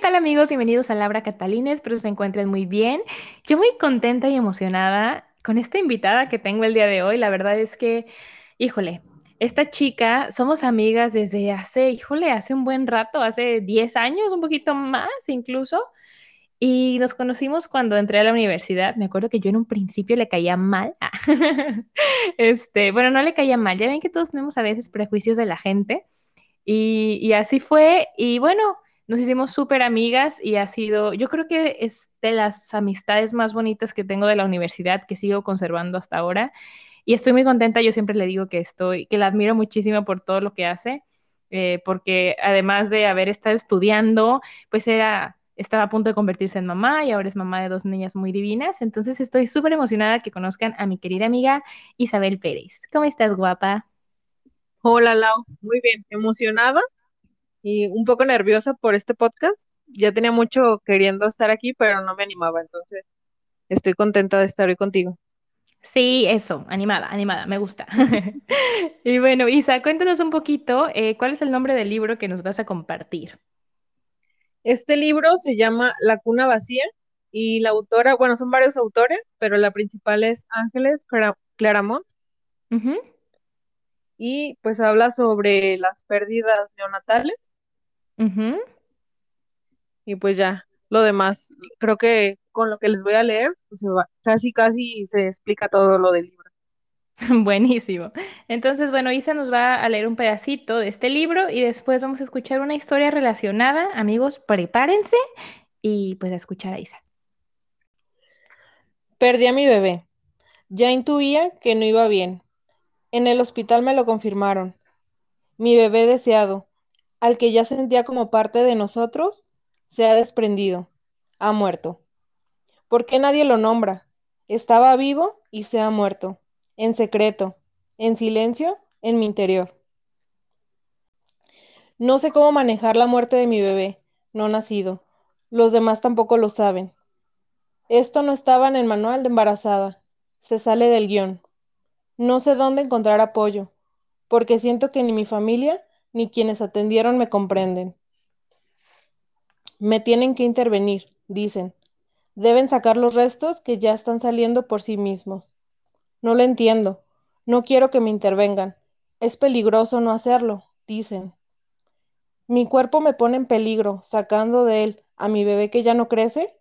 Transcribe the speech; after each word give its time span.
Tal 0.00 0.14
amigos? 0.14 0.48
Bienvenidos 0.48 0.90
a 0.90 0.94
Laura 0.94 1.22
Catalina, 1.22 1.72
espero 1.72 1.98
se 1.98 2.08
encuentren 2.08 2.48
muy 2.48 2.64
bien. 2.64 3.02
Yo 3.46 3.58
muy 3.58 3.68
contenta 3.78 4.30
y 4.30 4.34
emocionada 4.34 5.28
con 5.42 5.58
esta 5.58 5.78
invitada 5.78 6.30
que 6.30 6.38
tengo 6.38 6.64
el 6.64 6.72
día 6.72 6.86
de 6.86 7.02
hoy. 7.02 7.18
La 7.18 7.28
verdad 7.28 7.58
es 7.58 7.76
que, 7.76 8.06
híjole, 8.56 9.02
esta 9.40 9.68
chica, 9.68 10.32
somos 10.32 10.62
amigas 10.64 11.12
desde 11.12 11.52
hace, 11.52 11.90
híjole, 11.90 12.30
hace 12.30 12.54
un 12.54 12.64
buen 12.64 12.86
rato, 12.86 13.20
hace 13.20 13.60
10 13.60 13.96
años, 13.96 14.32
un 14.32 14.40
poquito 14.40 14.74
más 14.74 15.10
incluso. 15.26 15.78
Y 16.58 16.96
nos 16.98 17.12
conocimos 17.12 17.68
cuando 17.68 17.98
entré 17.98 18.20
a 18.20 18.24
la 18.24 18.32
universidad. 18.32 18.96
Me 18.96 19.04
acuerdo 19.04 19.28
que 19.28 19.40
yo 19.40 19.50
en 19.50 19.56
un 19.56 19.66
principio 19.66 20.16
le 20.16 20.28
caía 20.28 20.56
mal. 20.56 20.94
Este, 22.38 22.90
bueno, 22.92 23.10
no 23.10 23.22
le 23.22 23.34
caía 23.34 23.58
mal. 23.58 23.76
Ya 23.76 23.86
ven 23.86 24.00
que 24.00 24.08
todos 24.08 24.30
tenemos 24.30 24.56
a 24.56 24.62
veces 24.62 24.88
prejuicios 24.88 25.36
de 25.36 25.44
la 25.46 25.58
gente. 25.58 26.06
Y, 26.64 27.18
y 27.20 27.34
así 27.34 27.60
fue. 27.60 28.08
Y 28.16 28.38
bueno, 28.38 28.78
nos 29.10 29.18
hicimos 29.18 29.50
súper 29.50 29.82
amigas 29.82 30.38
y 30.40 30.54
ha 30.54 30.68
sido, 30.68 31.12
yo 31.14 31.28
creo 31.28 31.48
que 31.48 31.78
es 31.80 32.08
de 32.22 32.30
las 32.30 32.72
amistades 32.74 33.32
más 33.32 33.52
bonitas 33.52 33.92
que 33.92 34.04
tengo 34.04 34.26
de 34.26 34.36
la 34.36 34.44
universidad 34.44 35.04
que 35.04 35.16
sigo 35.16 35.42
conservando 35.42 35.98
hasta 35.98 36.16
ahora. 36.16 36.52
Y 37.04 37.14
estoy 37.14 37.32
muy 37.32 37.42
contenta, 37.42 37.80
yo 37.82 37.90
siempre 37.90 38.14
le 38.14 38.26
digo 38.26 38.48
que 38.48 38.60
estoy, 38.60 39.06
que 39.06 39.18
la 39.18 39.26
admiro 39.26 39.56
muchísimo 39.56 40.04
por 40.04 40.20
todo 40.20 40.40
lo 40.40 40.54
que 40.54 40.64
hace, 40.64 41.02
eh, 41.50 41.82
porque 41.84 42.36
además 42.40 42.88
de 42.88 43.06
haber 43.06 43.28
estado 43.28 43.56
estudiando, 43.56 44.42
pues 44.68 44.86
era, 44.86 45.38
estaba 45.56 45.82
a 45.82 45.88
punto 45.88 46.10
de 46.10 46.14
convertirse 46.14 46.60
en 46.60 46.66
mamá 46.66 47.04
y 47.04 47.10
ahora 47.10 47.26
es 47.26 47.34
mamá 47.34 47.60
de 47.62 47.68
dos 47.68 47.84
niñas 47.84 48.14
muy 48.14 48.30
divinas. 48.30 48.80
Entonces 48.80 49.18
estoy 49.18 49.48
súper 49.48 49.72
emocionada 49.72 50.20
que 50.20 50.30
conozcan 50.30 50.76
a 50.78 50.86
mi 50.86 50.98
querida 50.98 51.26
amiga 51.26 51.64
Isabel 51.96 52.38
Pérez. 52.38 52.82
¿Cómo 52.92 53.06
estás, 53.06 53.34
guapa? 53.34 53.86
Hola, 54.82 55.16
Lau. 55.16 55.44
Muy 55.62 55.80
bien, 55.82 56.06
emocionada 56.10 56.80
y 57.62 57.86
un 57.88 58.04
poco 58.04 58.24
nerviosa 58.24 58.74
por 58.74 58.94
este 58.94 59.14
podcast. 59.14 59.68
Ya 59.86 60.12
tenía 60.12 60.32
mucho 60.32 60.80
queriendo 60.84 61.26
estar 61.26 61.50
aquí, 61.50 61.74
pero 61.74 62.02
no 62.02 62.14
me 62.14 62.22
animaba, 62.22 62.60
entonces 62.60 63.04
estoy 63.68 63.94
contenta 63.94 64.38
de 64.38 64.46
estar 64.46 64.68
hoy 64.68 64.76
contigo. 64.76 65.18
Sí, 65.82 66.26
eso, 66.28 66.66
animada, 66.68 67.08
animada, 67.08 67.46
me 67.46 67.58
gusta. 67.58 67.86
y 69.04 69.18
bueno, 69.18 69.48
Isa, 69.48 69.82
cuéntanos 69.82 70.20
un 70.20 70.30
poquito, 70.30 70.88
eh, 70.94 71.16
¿cuál 71.16 71.32
es 71.32 71.42
el 71.42 71.50
nombre 71.50 71.74
del 71.74 71.88
libro 71.88 72.18
que 72.18 72.28
nos 72.28 72.42
vas 72.42 72.58
a 72.58 72.66
compartir? 72.66 73.38
Este 74.62 74.96
libro 74.96 75.36
se 75.38 75.56
llama 75.56 75.94
La 76.00 76.18
cuna 76.18 76.46
vacía 76.46 76.84
y 77.30 77.60
la 77.60 77.70
autora, 77.70 78.14
bueno, 78.14 78.36
son 78.36 78.50
varios 78.50 78.76
autores, 78.76 79.20
pero 79.38 79.56
la 79.56 79.70
principal 79.70 80.22
es 80.22 80.44
Ángeles 80.50 81.06
Claramont. 81.56 82.04
Y 84.18 84.58
pues 84.60 84.80
habla 84.80 85.10
sobre 85.10 85.78
las 85.78 86.04
pérdidas 86.04 86.68
neonatales 86.76 87.49
y 90.04 90.16
pues 90.16 90.36
ya, 90.36 90.66
lo 90.88 91.02
demás, 91.02 91.54
creo 91.78 91.96
que 91.96 92.38
con 92.52 92.68
lo 92.68 92.78
que 92.78 92.88
les 92.88 93.02
voy 93.02 93.14
a 93.14 93.22
leer, 93.22 93.56
pues 93.68 93.82
casi, 94.22 94.52
casi 94.52 95.06
se 95.08 95.26
explica 95.26 95.68
todo 95.68 95.98
lo 95.98 96.12
del 96.12 96.26
libro. 96.26 96.50
Buenísimo. 97.44 98.12
Entonces, 98.48 98.90
bueno, 98.90 99.12
Isa 99.12 99.34
nos 99.34 99.52
va 99.52 99.76
a 99.76 99.88
leer 99.88 100.06
un 100.06 100.16
pedacito 100.16 100.78
de 100.78 100.88
este 100.88 101.10
libro 101.10 101.48
y 101.50 101.60
después 101.60 102.00
vamos 102.00 102.20
a 102.20 102.24
escuchar 102.24 102.60
una 102.60 102.74
historia 102.74 103.10
relacionada. 103.10 103.88
Amigos, 103.94 104.38
prepárense 104.38 105.16
y 105.82 106.16
pues 106.16 106.32
a 106.32 106.36
escuchar 106.36 106.74
a 106.74 106.80
Isa. 106.80 107.02
Perdí 109.18 109.46
a 109.46 109.52
mi 109.52 109.66
bebé. 109.66 110.06
Ya 110.68 110.90
intuía 110.90 111.50
que 111.62 111.74
no 111.74 111.84
iba 111.84 112.08
bien. 112.08 112.42
En 113.12 113.26
el 113.26 113.40
hospital 113.40 113.82
me 113.82 113.94
lo 113.94 114.04
confirmaron. 114.04 114.76
Mi 115.58 115.76
bebé 115.76 116.06
deseado, 116.06 116.69
al 117.20 117.38
que 117.38 117.52
ya 117.52 117.64
sentía 117.64 118.04
como 118.04 118.30
parte 118.30 118.62
de 118.62 118.74
nosotros, 118.74 119.44
se 119.88 120.08
ha 120.08 120.14
desprendido, 120.14 120.88
ha 121.38 121.52
muerto. 121.52 122.00
¿Por 122.88 123.06
qué 123.06 123.18
nadie 123.18 123.44
lo 123.44 123.56
nombra? 123.56 124.08
Estaba 124.48 124.96
vivo 124.96 125.40
y 125.50 125.64
se 125.64 125.80
ha 125.80 125.90
muerto, 125.90 126.40
en 126.76 126.94
secreto, 126.94 127.56
en 127.98 128.16
silencio, 128.16 128.78
en 129.02 129.18
mi 129.18 129.26
interior. 129.26 129.76
No 131.98 132.18
sé 132.18 132.32
cómo 132.32 132.50
manejar 132.50 132.96
la 132.96 133.06
muerte 133.06 133.36
de 133.36 133.46
mi 133.46 133.60
bebé, 133.60 134.02
no 134.32 134.48
nacido. 134.48 135.04
Los 135.50 135.72
demás 135.72 136.00
tampoco 136.00 136.36
lo 136.38 136.48
saben. 136.48 136.94
Esto 137.88 138.22
no 138.22 138.32
estaba 138.32 138.68
en 138.68 138.76
el 138.76 138.86
manual 138.86 139.22
de 139.22 139.28
embarazada. 139.28 140.02
Se 140.38 140.58
sale 140.58 140.86
del 140.86 141.08
guion. 141.08 141.42
No 142.16 142.40
sé 142.40 142.54
dónde 142.54 142.82
encontrar 142.82 143.20
apoyo, 143.20 143.72
porque 144.28 144.58
siento 144.58 144.92
que 144.92 145.02
ni 145.02 145.12
mi 145.12 145.26
familia 145.26 145.84
ni 146.12 146.30
quienes 146.30 146.60
atendieron 146.60 147.18
me 147.18 147.28
comprenden. 147.28 147.96
Me 149.78 150.00
tienen 150.00 150.34
que 150.34 150.44
intervenir, 150.44 151.06
dicen. 151.28 151.74
Deben 152.34 152.68
sacar 152.68 152.96
los 152.96 153.14
restos 153.14 153.60
que 153.60 153.78
ya 153.78 153.92
están 153.92 154.20
saliendo 154.20 154.66
por 154.66 154.82
sí 154.82 154.96
mismos. 154.96 155.54
No 156.22 156.34
lo 156.34 156.42
entiendo. 156.42 157.02
No 157.46 157.62
quiero 157.62 157.90
que 157.90 158.00
me 158.00 158.10
intervengan. 158.10 158.76
Es 159.20 159.36
peligroso 159.36 160.00
no 160.00 160.12
hacerlo, 160.12 160.64
dicen. 160.86 161.34
Mi 162.46 162.66
cuerpo 162.66 163.00
me 163.00 163.14
pone 163.14 163.36
en 163.36 163.46
peligro, 163.46 164.00
sacando 164.04 164.64
de 164.64 164.84
él 164.84 165.04
a 165.16 165.28
mi 165.28 165.44
bebé 165.44 165.70
que 165.70 165.82
ya 165.82 165.94
no 165.94 166.08
crece. 166.08 166.58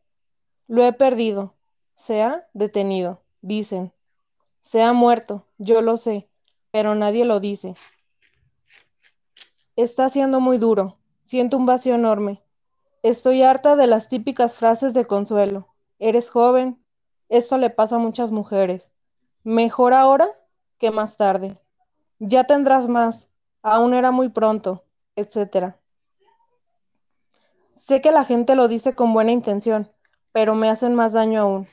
Lo 0.67 0.85
he 0.85 0.93
perdido. 0.93 1.55
Se 1.95 2.21
ha 2.21 2.47
detenido, 2.53 3.21
dicen. 3.41 3.91
Se 4.61 4.81
ha 4.81 4.93
muerto, 4.93 5.45
yo 5.57 5.81
lo 5.81 5.97
sé, 5.97 6.29
pero 6.71 6.95
nadie 6.95 7.25
lo 7.25 7.39
dice. 7.39 7.75
Está 9.79 10.09
siendo 10.09 10.41
muy 10.41 10.57
duro. 10.57 10.97
Siento 11.23 11.55
un 11.55 11.65
vacío 11.65 11.95
enorme. 11.95 12.43
Estoy 13.01 13.43
harta 13.43 13.77
de 13.77 13.87
las 13.87 14.09
típicas 14.09 14.53
frases 14.53 14.93
de 14.93 15.05
consuelo. 15.05 15.73
Eres 15.99 16.31
joven. 16.31 16.83
Esto 17.29 17.57
le 17.57 17.69
pasa 17.69 17.95
a 17.95 17.99
muchas 17.99 18.29
mujeres. 18.29 18.91
Mejor 19.45 19.93
ahora 19.93 20.27
que 20.79 20.91
más 20.91 21.15
tarde. 21.15 21.57
Ya 22.19 22.43
tendrás 22.43 22.89
más. 22.89 23.29
Aún 23.61 23.93
era 23.93 24.11
muy 24.11 24.27
pronto, 24.27 24.83
etc. 25.15 25.75
Sé 27.71 28.01
que 28.01 28.11
la 28.11 28.25
gente 28.25 28.55
lo 28.55 28.67
dice 28.67 28.95
con 28.95 29.13
buena 29.13 29.31
intención, 29.31 29.89
pero 30.33 30.55
me 30.55 30.67
hacen 30.67 30.93
más 30.93 31.13
daño 31.13 31.39
aún. 31.39 31.67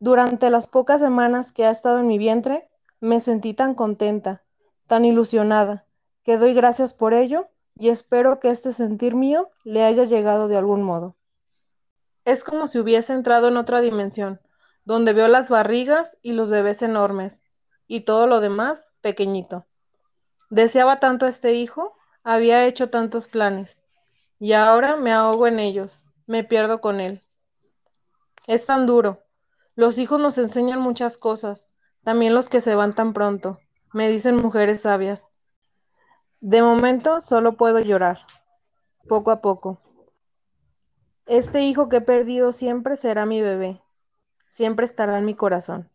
Durante 0.00 0.50
las 0.50 0.66
pocas 0.66 1.00
semanas 1.00 1.52
que 1.52 1.66
ha 1.66 1.70
estado 1.70 2.00
en 2.00 2.08
mi 2.08 2.18
vientre, 2.18 2.68
me 2.98 3.20
sentí 3.20 3.54
tan 3.54 3.76
contenta, 3.76 4.42
tan 4.88 5.04
ilusionada, 5.04 5.86
que 6.24 6.38
doy 6.38 6.54
gracias 6.54 6.94
por 6.94 7.14
ello 7.14 7.48
y 7.76 7.88
espero 7.88 8.40
que 8.40 8.50
este 8.50 8.72
sentir 8.72 9.14
mío 9.14 9.50
le 9.64 9.82
haya 9.82 10.04
llegado 10.04 10.48
de 10.48 10.56
algún 10.56 10.82
modo. 10.82 11.16
Es 12.24 12.44
como 12.44 12.66
si 12.68 12.78
hubiese 12.78 13.12
entrado 13.12 13.48
en 13.48 13.56
otra 13.56 13.80
dimensión, 13.80 14.40
donde 14.84 15.12
veo 15.12 15.28
las 15.28 15.48
barrigas 15.48 16.18
y 16.22 16.32
los 16.32 16.50
bebés 16.50 16.82
enormes, 16.82 17.42
y 17.86 18.00
todo 18.00 18.26
lo 18.26 18.40
demás 18.40 18.92
pequeñito. 19.00 19.66
Deseaba 20.50 21.00
tanto 21.00 21.26
a 21.26 21.28
este 21.28 21.54
hijo, 21.54 21.96
había 22.22 22.66
hecho 22.66 22.90
tantos 22.90 23.26
planes, 23.26 23.84
y 24.38 24.52
ahora 24.52 24.96
me 24.96 25.12
ahogo 25.12 25.46
en 25.46 25.58
ellos, 25.58 26.04
me 26.26 26.44
pierdo 26.44 26.80
con 26.80 27.00
él. 27.00 27.22
Es 28.46 28.66
tan 28.66 28.86
duro. 28.86 29.22
Los 29.74 29.98
hijos 29.98 30.20
nos 30.20 30.38
enseñan 30.38 30.80
muchas 30.80 31.16
cosas, 31.16 31.68
también 32.04 32.34
los 32.34 32.48
que 32.48 32.60
se 32.60 32.74
van 32.74 32.92
tan 32.92 33.12
pronto, 33.12 33.60
me 33.92 34.08
dicen 34.08 34.36
mujeres 34.36 34.82
sabias. 34.82 35.28
De 36.42 36.60
momento 36.60 37.20
solo 37.20 37.52
puedo 37.52 37.78
llorar, 37.78 38.18
poco 39.06 39.30
a 39.30 39.40
poco. 39.40 39.80
Este 41.24 41.62
hijo 41.62 41.88
que 41.88 41.98
he 41.98 42.00
perdido 42.00 42.52
siempre 42.52 42.96
será 42.96 43.26
mi 43.26 43.40
bebé, 43.40 43.80
siempre 44.48 44.84
estará 44.84 45.18
en 45.18 45.24
mi 45.24 45.36
corazón. 45.36 45.88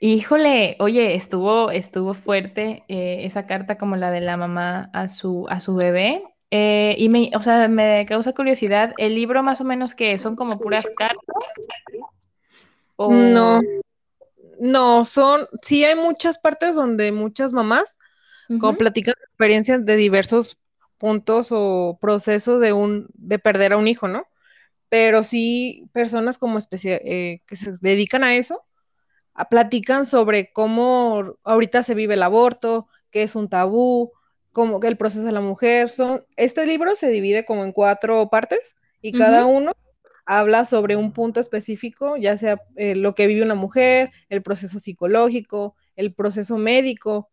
Híjole, 0.00 0.76
oye, 0.78 1.16
estuvo, 1.16 1.72
estuvo 1.72 2.14
fuerte 2.14 2.84
eh, 2.86 3.24
esa 3.24 3.46
carta 3.46 3.78
como 3.78 3.96
la 3.96 4.12
de 4.12 4.20
la 4.20 4.36
mamá 4.36 4.90
a 4.92 5.08
su, 5.08 5.46
a 5.48 5.58
su 5.58 5.74
bebé. 5.74 6.22
Eh, 6.52 6.94
y 6.98 7.08
me, 7.08 7.32
o 7.34 7.42
sea, 7.42 7.66
me 7.66 8.06
causa 8.06 8.32
curiosidad, 8.32 8.94
el 8.98 9.16
libro 9.16 9.42
más 9.42 9.60
o 9.60 9.64
menos 9.64 9.96
que 9.96 10.16
son 10.18 10.36
como 10.36 10.56
puras 10.60 10.88
cartas 10.96 11.52
no, 12.98 13.60
No, 14.58 15.04
son, 15.04 15.46
sí 15.62 15.84
hay 15.84 15.94
muchas 15.94 16.38
partes 16.38 16.74
donde 16.74 17.12
muchas 17.12 17.52
mamás 17.52 17.96
como 18.60 18.78
platican 18.78 19.14
experiencias 19.26 19.84
de 19.84 19.96
diversos 19.96 20.58
puntos 20.98 21.48
o 21.50 21.98
procesos 22.00 22.60
de 22.60 22.72
un, 22.72 23.08
de 23.14 23.38
perder 23.38 23.72
a 23.72 23.76
un 23.76 23.88
hijo, 23.88 24.08
¿no? 24.08 24.26
Pero 24.88 25.24
sí 25.24 25.90
personas 25.92 26.38
como 26.38 26.58
especial, 26.58 27.00
eh, 27.04 27.42
que 27.46 27.56
se 27.56 27.72
dedican 27.80 28.22
a 28.22 28.36
eso, 28.36 28.64
a, 29.34 29.48
platican 29.48 30.06
sobre 30.06 30.52
cómo 30.52 31.36
ahorita 31.42 31.82
se 31.82 31.94
vive 31.94 32.14
el 32.14 32.22
aborto, 32.22 32.86
qué 33.10 33.22
es 33.24 33.34
un 33.34 33.48
tabú, 33.48 34.12
cómo 34.52 34.80
que 34.80 34.88
el 34.88 34.96
proceso 34.96 35.24
de 35.24 35.32
la 35.32 35.40
mujer. 35.40 35.90
Son, 35.90 36.24
este 36.36 36.66
libro 36.66 36.94
se 36.94 37.08
divide 37.08 37.44
como 37.44 37.64
en 37.64 37.72
cuatro 37.72 38.30
partes 38.30 38.74
y 39.02 39.12
cada 39.12 39.44
uno 39.44 39.72
habla 40.26 40.64
sobre 40.64 40.96
un 40.96 41.12
punto 41.12 41.40
específico, 41.40 42.16
ya 42.16 42.36
sea 42.36 42.60
eh, 42.74 42.96
lo 42.96 43.14
que 43.14 43.26
vive 43.28 43.42
una 43.42 43.54
mujer, 43.54 44.10
el 44.28 44.42
proceso 44.42 44.80
psicológico, 44.80 45.76
el 45.94 46.12
proceso 46.12 46.58
médico. 46.58 47.30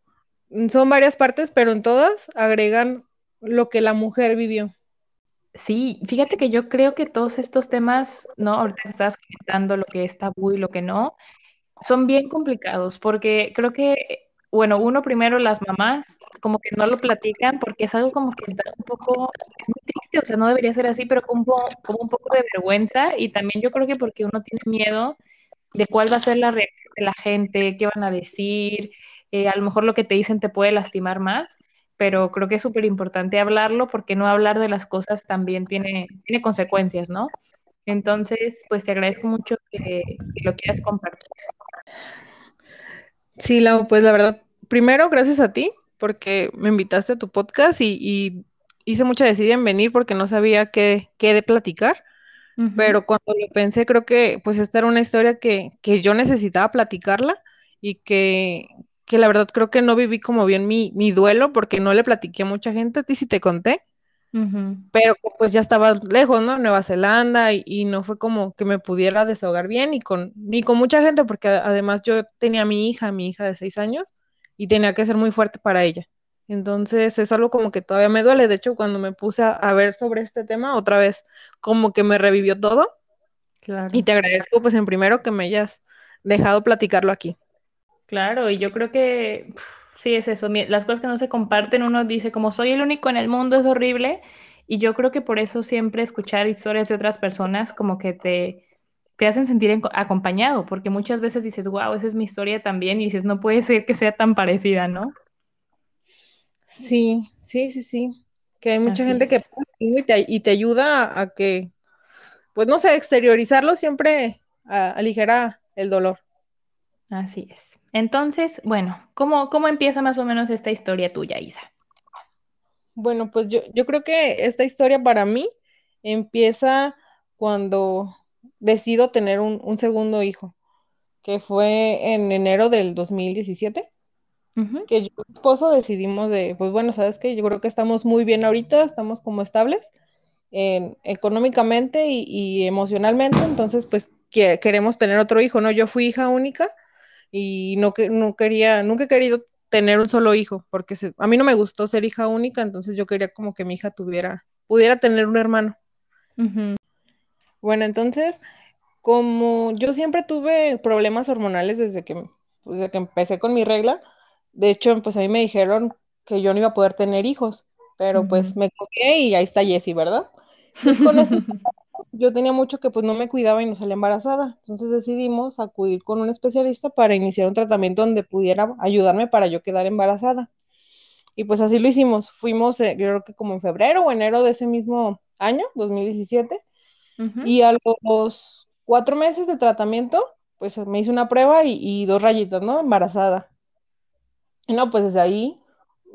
Mm, 0.49 0.67
son 0.69 0.89
varias 0.89 1.17
partes, 1.17 1.51
pero 1.51 1.71
en 1.71 1.81
todas 1.81 2.29
agregan 2.35 3.03
lo 3.41 3.69
que 3.69 3.81
la 3.81 3.93
mujer 3.93 4.35
vivió. 4.35 4.73
Sí, 5.55 6.01
fíjate 6.07 6.37
que 6.37 6.49
yo 6.49 6.69
creo 6.69 6.95
que 6.95 7.05
todos 7.05 7.37
estos 7.37 7.69
temas, 7.69 8.27
¿no? 8.37 8.53
Ahorita 8.53 8.81
estás 8.85 9.17
comentando 9.17 9.77
lo 9.77 9.83
que 9.83 10.03
es 10.03 10.17
tabú 10.17 10.51
y 10.51 10.57
lo 10.57 10.69
que 10.69 10.81
no, 10.81 11.15
son 11.81 12.07
bien 12.07 12.29
complicados 12.29 12.97
porque 12.97 13.53
creo 13.55 13.71
que, 13.71 14.31
bueno, 14.53 14.77
uno 14.77 15.01
primero 15.01 15.39
las 15.39 15.59
mamás 15.67 16.19
como 16.39 16.59
que 16.59 16.69
no 16.77 16.87
lo 16.87 16.97
platican 16.97 17.59
porque 17.59 17.85
es 17.85 17.95
algo 17.95 18.11
como 18.11 18.31
que 18.31 18.45
da 18.53 18.63
un 18.77 18.85
poco, 18.85 19.31
muy 19.67 19.81
triste, 19.85 20.19
o 20.19 20.25
sea, 20.25 20.37
no 20.37 20.47
debería 20.47 20.73
ser 20.73 20.87
así, 20.87 21.05
pero 21.05 21.21
como, 21.23 21.57
un 21.99 22.09
poco 22.09 22.35
de 22.35 22.45
vergüenza 22.53 23.17
y 23.17 23.29
también 23.29 23.61
yo 23.61 23.71
creo 23.71 23.87
que 23.87 23.95
porque 23.95 24.25
uno 24.25 24.41
tiene 24.43 24.61
miedo 24.65 25.17
de 25.73 25.87
cuál 25.87 26.11
va 26.11 26.17
a 26.17 26.19
ser 26.19 26.37
la 26.37 26.51
reacción 26.51 26.93
de 26.95 27.03
la 27.03 27.13
gente, 27.13 27.77
qué 27.77 27.89
van 27.93 28.03
a 28.03 28.11
decir, 28.11 28.91
eh, 29.31 29.47
a 29.49 29.55
lo 29.55 29.63
mejor 29.63 29.83
lo 29.83 29.93
que 29.93 30.03
te 30.03 30.15
dicen 30.15 30.39
te 30.39 30.49
puede 30.49 30.71
lastimar 30.71 31.19
más, 31.19 31.57
pero 31.97 32.31
creo 32.31 32.47
que 32.47 32.55
es 32.55 32.61
súper 32.61 32.85
importante 32.85 33.39
hablarlo 33.39 33.87
porque 33.87 34.15
no 34.15 34.27
hablar 34.27 34.59
de 34.59 34.69
las 34.69 34.85
cosas 34.85 35.23
también 35.25 35.65
tiene 35.65 36.07
consecuencias, 36.41 37.09
¿no? 37.09 37.27
Entonces, 37.85 38.63
pues 38.69 38.85
te 38.85 38.91
agradezco 38.91 39.27
mucho 39.27 39.57
que, 39.69 40.03
lo 40.43 40.55
quieras 40.55 40.81
compartir. 40.81 41.29
Sí, 43.37 43.59
Lau, 43.59 43.87
pues 43.87 44.03
la 44.03 44.11
verdad, 44.11 44.41
primero, 44.67 45.09
gracias 45.09 45.39
a 45.39 45.53
ti, 45.53 45.71
porque 45.97 46.49
me 46.53 46.69
invitaste 46.69 47.13
a 47.13 47.17
tu 47.17 47.29
podcast 47.29 47.81
y, 47.81 48.45
hice 48.85 49.05
mucha 49.05 49.23
decisión 49.23 49.59
en 49.59 49.63
venir 49.63 49.91
porque 49.93 50.13
no 50.13 50.27
sabía 50.27 50.65
qué, 50.65 51.09
qué 51.17 51.33
de 51.33 51.41
platicar. 51.41 52.03
Pero 52.75 53.05
cuando 53.05 53.33
lo 53.39 53.47
pensé, 53.53 53.85
creo 53.85 54.05
que 54.05 54.39
pues 54.43 54.57
esta 54.57 54.79
era 54.79 54.87
una 54.87 54.99
historia 54.99 55.39
que, 55.39 55.71
que 55.81 56.01
yo 56.01 56.13
necesitaba 56.13 56.69
platicarla 56.69 57.41
y 57.81 57.95
que, 57.95 58.67
que 59.05 59.17
la 59.17 59.27
verdad 59.27 59.47
creo 59.51 59.71
que 59.71 59.81
no 59.81 59.95
viví 59.95 60.19
como 60.19 60.45
bien 60.45 60.67
mi, 60.67 60.91
mi 60.95 61.11
duelo 61.11 61.51
porque 61.53 61.79
no 61.79 61.93
le 61.93 62.03
platiqué 62.03 62.43
a 62.43 62.45
mucha 62.45 62.71
gente, 62.73 62.99
a 62.99 63.03
ti 63.03 63.15
sí 63.15 63.25
te 63.25 63.39
conté, 63.39 63.83
pero 64.91 65.15
pues 65.37 65.51
ya 65.51 65.61
estaba 65.61 65.93
lejos, 65.93 66.41
¿no? 66.41 66.57
Nueva 66.57 66.81
Zelanda 66.81 67.53
y, 67.53 67.85
no 67.85 68.03
fue 68.03 68.17
como 68.17 68.53
que 68.53 68.65
me 68.65 68.79
pudiera 68.79 69.25
desahogar 69.25 69.67
bien 69.67 69.93
y 69.93 69.99
con, 69.99 70.33
ni 70.35 70.63
con 70.63 70.77
mucha 70.77 71.03
gente 71.03 71.23
porque 71.23 71.49
además 71.49 72.01
yo 72.03 72.23
tenía 72.39 72.63
a 72.63 72.65
mi 72.65 72.89
hija, 72.89 73.11
mi 73.11 73.27
hija 73.27 73.45
de 73.45 73.55
seis 73.55 73.77
años 73.77 74.05
y 74.57 74.67
tenía 74.67 74.93
que 74.93 75.05
ser 75.05 75.17
muy 75.17 75.31
fuerte 75.31 75.59
para 75.59 75.83
ella. 75.83 76.07
Entonces 76.47 77.19
es 77.19 77.31
algo 77.31 77.51
como 77.51 77.71
que 77.71 77.81
todavía 77.81 78.09
me 78.09 78.23
duele. 78.23 78.47
De 78.47 78.55
hecho, 78.55 78.75
cuando 78.75 78.97
me 78.97 79.11
puse 79.11 79.43
a, 79.43 79.73
ver 79.73 79.93
sobre 79.93 80.21
este 80.21 80.43
tema, 80.43 80.75
otra 80.75 80.97
vez 80.97 81.25
como 81.59 81.93
que 81.93 82.03
me 82.03 82.17
revivió 82.17 82.59
todo. 82.59 82.87
Claro. 83.61 83.89
Y 83.93 84.01
te 84.01 84.13
agradezco 84.13 84.61
pues 84.61 84.73
en 84.73 84.85
primero 84.85 85.21
que 85.21 85.31
me 85.31 85.45
hayas 85.45 85.83
dejado 86.23 86.63
platicarlo 86.63 87.11
aquí. 87.11 87.37
Claro, 88.07 88.49
y 88.49 88.57
yo 88.57 88.71
creo 88.71 88.91
que 88.91 89.53
sí 90.03 90.15
es 90.15 90.27
eso. 90.27 90.49
Las 90.49 90.85
cosas 90.85 90.99
que 90.99 91.07
no 91.07 91.17
se 91.17 91.29
comparten, 91.29 91.81
uno 91.81 92.03
dice 92.03 92.31
como 92.31 92.51
soy 92.51 92.71
el 92.71 92.81
único 92.81 93.09
en 93.09 93.15
el 93.15 93.29
mundo, 93.29 93.55
es 93.57 93.65
horrible. 93.65 94.21
Y 94.67 94.77
yo 94.77 94.93
creo 94.93 95.11
que 95.11 95.21
por 95.21 95.39
eso 95.39 95.63
siempre 95.63 96.03
escuchar 96.03 96.47
historias 96.47 96.89
de 96.89 96.95
otras 96.95 97.17
personas 97.17 97.73
como 97.73 97.97
que 97.97 98.13
te, 98.13 98.65
te 99.17 99.27
hacen 99.27 99.45
sentir 99.45 99.81
acompañado, 99.93 100.65
porque 100.65 100.89
muchas 100.89 101.21
veces 101.21 101.43
dices, 101.43 101.67
wow, 101.67 101.93
esa 101.93 102.07
es 102.07 102.15
mi 102.15 102.25
historia 102.25 102.61
también, 102.61 102.99
y 102.99 103.05
dices, 103.05 103.23
no 103.23 103.39
puede 103.39 103.61
ser 103.61 103.85
que 103.85 103.93
sea 103.93 104.11
tan 104.11 104.35
parecida, 104.35 104.87
¿no? 104.87 105.13
Sí, 106.65 107.29
sí, 107.41 107.71
sí, 107.71 107.83
sí. 107.83 108.23
Que 108.59 108.71
hay 108.71 108.79
mucha 108.79 109.05
gente 109.05 109.27
que 109.27 109.37
y 109.79 110.03
te, 110.03 110.25
y 110.27 110.39
te 110.39 110.51
ayuda 110.51 111.19
a, 111.19 111.29
que, 111.29 111.71
pues 112.53 112.67
no 112.67 112.79
sé, 112.79 112.95
exteriorizarlo 112.95 113.75
siempre 113.75 114.41
aligera 114.65 115.61
el 115.75 115.89
dolor. 115.89 116.19
Así 117.09 117.47
es. 117.51 117.79
Entonces, 117.91 118.61
bueno, 118.63 119.09
¿cómo, 119.13 119.49
¿cómo 119.49 119.67
empieza 119.67 120.01
más 120.01 120.17
o 120.17 120.25
menos 120.25 120.49
esta 120.49 120.71
historia 120.71 121.13
tuya, 121.13 121.39
Isa? 121.39 121.61
Bueno, 122.95 123.31
pues 123.31 123.47
yo, 123.47 123.61
yo 123.73 123.85
creo 123.85 124.03
que 124.03 124.45
esta 124.45 124.63
historia 124.63 125.01
para 125.01 125.25
mí 125.25 125.49
empieza 126.01 126.95
cuando 127.35 128.15
decido 128.59 129.11
tener 129.11 129.39
un, 129.39 129.77
segundo 129.77 130.23
hijo, 130.23 130.55
que 131.21 131.39
fue 131.39 132.13
en 132.13 132.31
enero 132.31 132.69
del 132.69 132.95
2017, 132.95 133.89
que 134.87 135.01
yo 135.01 135.07
y 135.07 135.11
mi 135.27 135.35
esposo 135.35 135.71
decidimos 135.71 136.29
de, 136.29 136.55
pues 136.55 136.71
bueno, 136.71 136.93
sabes 136.93 137.17
que 137.17 137.35
yo 137.35 137.43
creo 137.43 137.59
que 137.59 137.67
estamos 137.67 138.05
muy 138.05 138.23
bien 138.23 138.45
ahorita, 138.45 138.83
estamos 138.83 139.21
como 139.21 139.41
estables 139.41 139.89
económicamente 140.51 142.05
y, 142.07 142.67
emocionalmente, 142.67 143.39
entonces 143.39 143.87
pues 143.87 144.11
queremos 144.29 144.97
tener 144.97 145.17
otro 145.17 145.41
hijo, 145.41 145.61
¿no? 145.61 145.71
Yo 145.71 145.87
fui 145.87 146.05
hija 146.05 146.27
única 146.29 146.69
y 147.35 147.75
no, 147.79 147.95
que, 147.95 148.09
no 148.09 148.35
quería, 148.35 148.83
nunca 148.83 149.05
he 149.05 149.07
querido 149.07 149.43
tener 149.69 149.99
un 149.99 150.07
solo 150.07 150.35
hijo, 150.35 150.67
porque 150.69 150.95
a 151.17 151.25
mí 151.27 151.35
no 151.35 151.43
me 151.43 151.55
gustó 151.55 151.87
ser 151.87 152.05
hija 152.05 152.27
única, 152.27 152.61
entonces 152.61 152.95
yo 152.95 153.07
quería 153.07 153.33
como 153.33 153.55
que 153.55 153.65
mi 153.65 153.73
hija 153.73 153.89
tuviera, 153.89 154.45
pudiera 154.67 154.97
tener 154.97 155.25
un 155.25 155.35
hermano. 155.35 155.75
Bueno, 157.59 157.85
entonces, 157.85 158.39
como 159.01 159.71
yo 159.71 159.93
siempre 159.93 160.21
tuve 160.21 160.77
problemas 160.77 161.27
hormonales 161.27 161.79
desde 161.79 162.05
que, 162.05 162.13
pues, 162.13 162.77
desde 162.77 162.91
que 162.91 162.99
empecé 162.99 163.39
con 163.39 163.55
mi 163.55 163.63
regla, 163.63 163.99
de 164.51 164.69
hecho, 164.69 165.01
pues 165.01 165.17
a 165.17 165.19
mí 165.21 165.27
me 165.27 165.39
dijeron 165.39 165.95
que 166.25 166.39
yo 166.43 166.53
no 166.53 166.59
iba 166.59 166.67
a 166.67 166.73
poder 166.75 166.93
tener 166.93 167.25
hijos, 167.25 167.65
pero 167.97 168.27
pues 168.27 168.55
me 168.55 168.69
confié 168.69 169.21
y 169.21 169.33
ahí 169.33 169.43
está 169.43 169.65
Jessie, 169.65 169.95
¿verdad? 169.95 170.29
Entonces, 170.75 171.03
con 171.03 171.17
esto 171.17 171.39
yo 172.13 172.31
tenía 172.31 172.53
mucho 172.53 172.77
que 172.79 172.91
pues 172.91 173.05
no 173.05 173.15
me 173.15 173.27
cuidaba 173.27 173.61
y 173.63 173.65
no 173.65 173.75
salía 173.75 173.95
embarazada. 173.95 174.55
Entonces 174.61 174.91
decidimos 174.91 175.59
acudir 175.59 176.03
con 176.03 176.21
un 176.21 176.29
especialista 176.29 176.89
para 176.89 177.15
iniciar 177.15 177.47
un 177.47 177.55
tratamiento 177.55 178.03
donde 178.03 178.23
pudiera 178.23 178.75
ayudarme 178.79 179.27
para 179.27 179.47
yo 179.47 179.63
quedar 179.63 179.87
embarazada. 179.87 180.51
Y 181.35 181.45
pues 181.45 181.59
así 181.59 181.79
lo 181.79 181.87
hicimos. 181.87 182.29
Fuimos, 182.29 182.79
eh, 182.79 182.93
creo 182.95 183.23
que 183.23 183.33
como 183.33 183.55
en 183.55 183.61
febrero 183.61 184.03
o 184.05 184.11
enero 184.11 184.43
de 184.43 184.51
ese 184.51 184.67
mismo 184.67 185.21
año, 185.39 185.65
2017. 185.75 186.61
Y 187.45 187.61
a 187.61 187.77
los 188.01 188.67
cuatro 188.85 189.15
meses 189.15 189.47
de 189.47 189.57
tratamiento, 189.57 190.25
pues 190.57 190.77
me 190.77 190.99
hice 190.99 191.09
una 191.09 191.29
prueba 191.29 191.63
y, 191.63 192.05
dos 192.05 192.21
rayitas, 192.21 192.61
¿no? 192.61 192.79
Embarazada. 192.79 193.49
Y 194.67 194.73
no, 194.73 194.91
pues 194.91 195.05
desde 195.05 195.21
ahí 195.21 195.59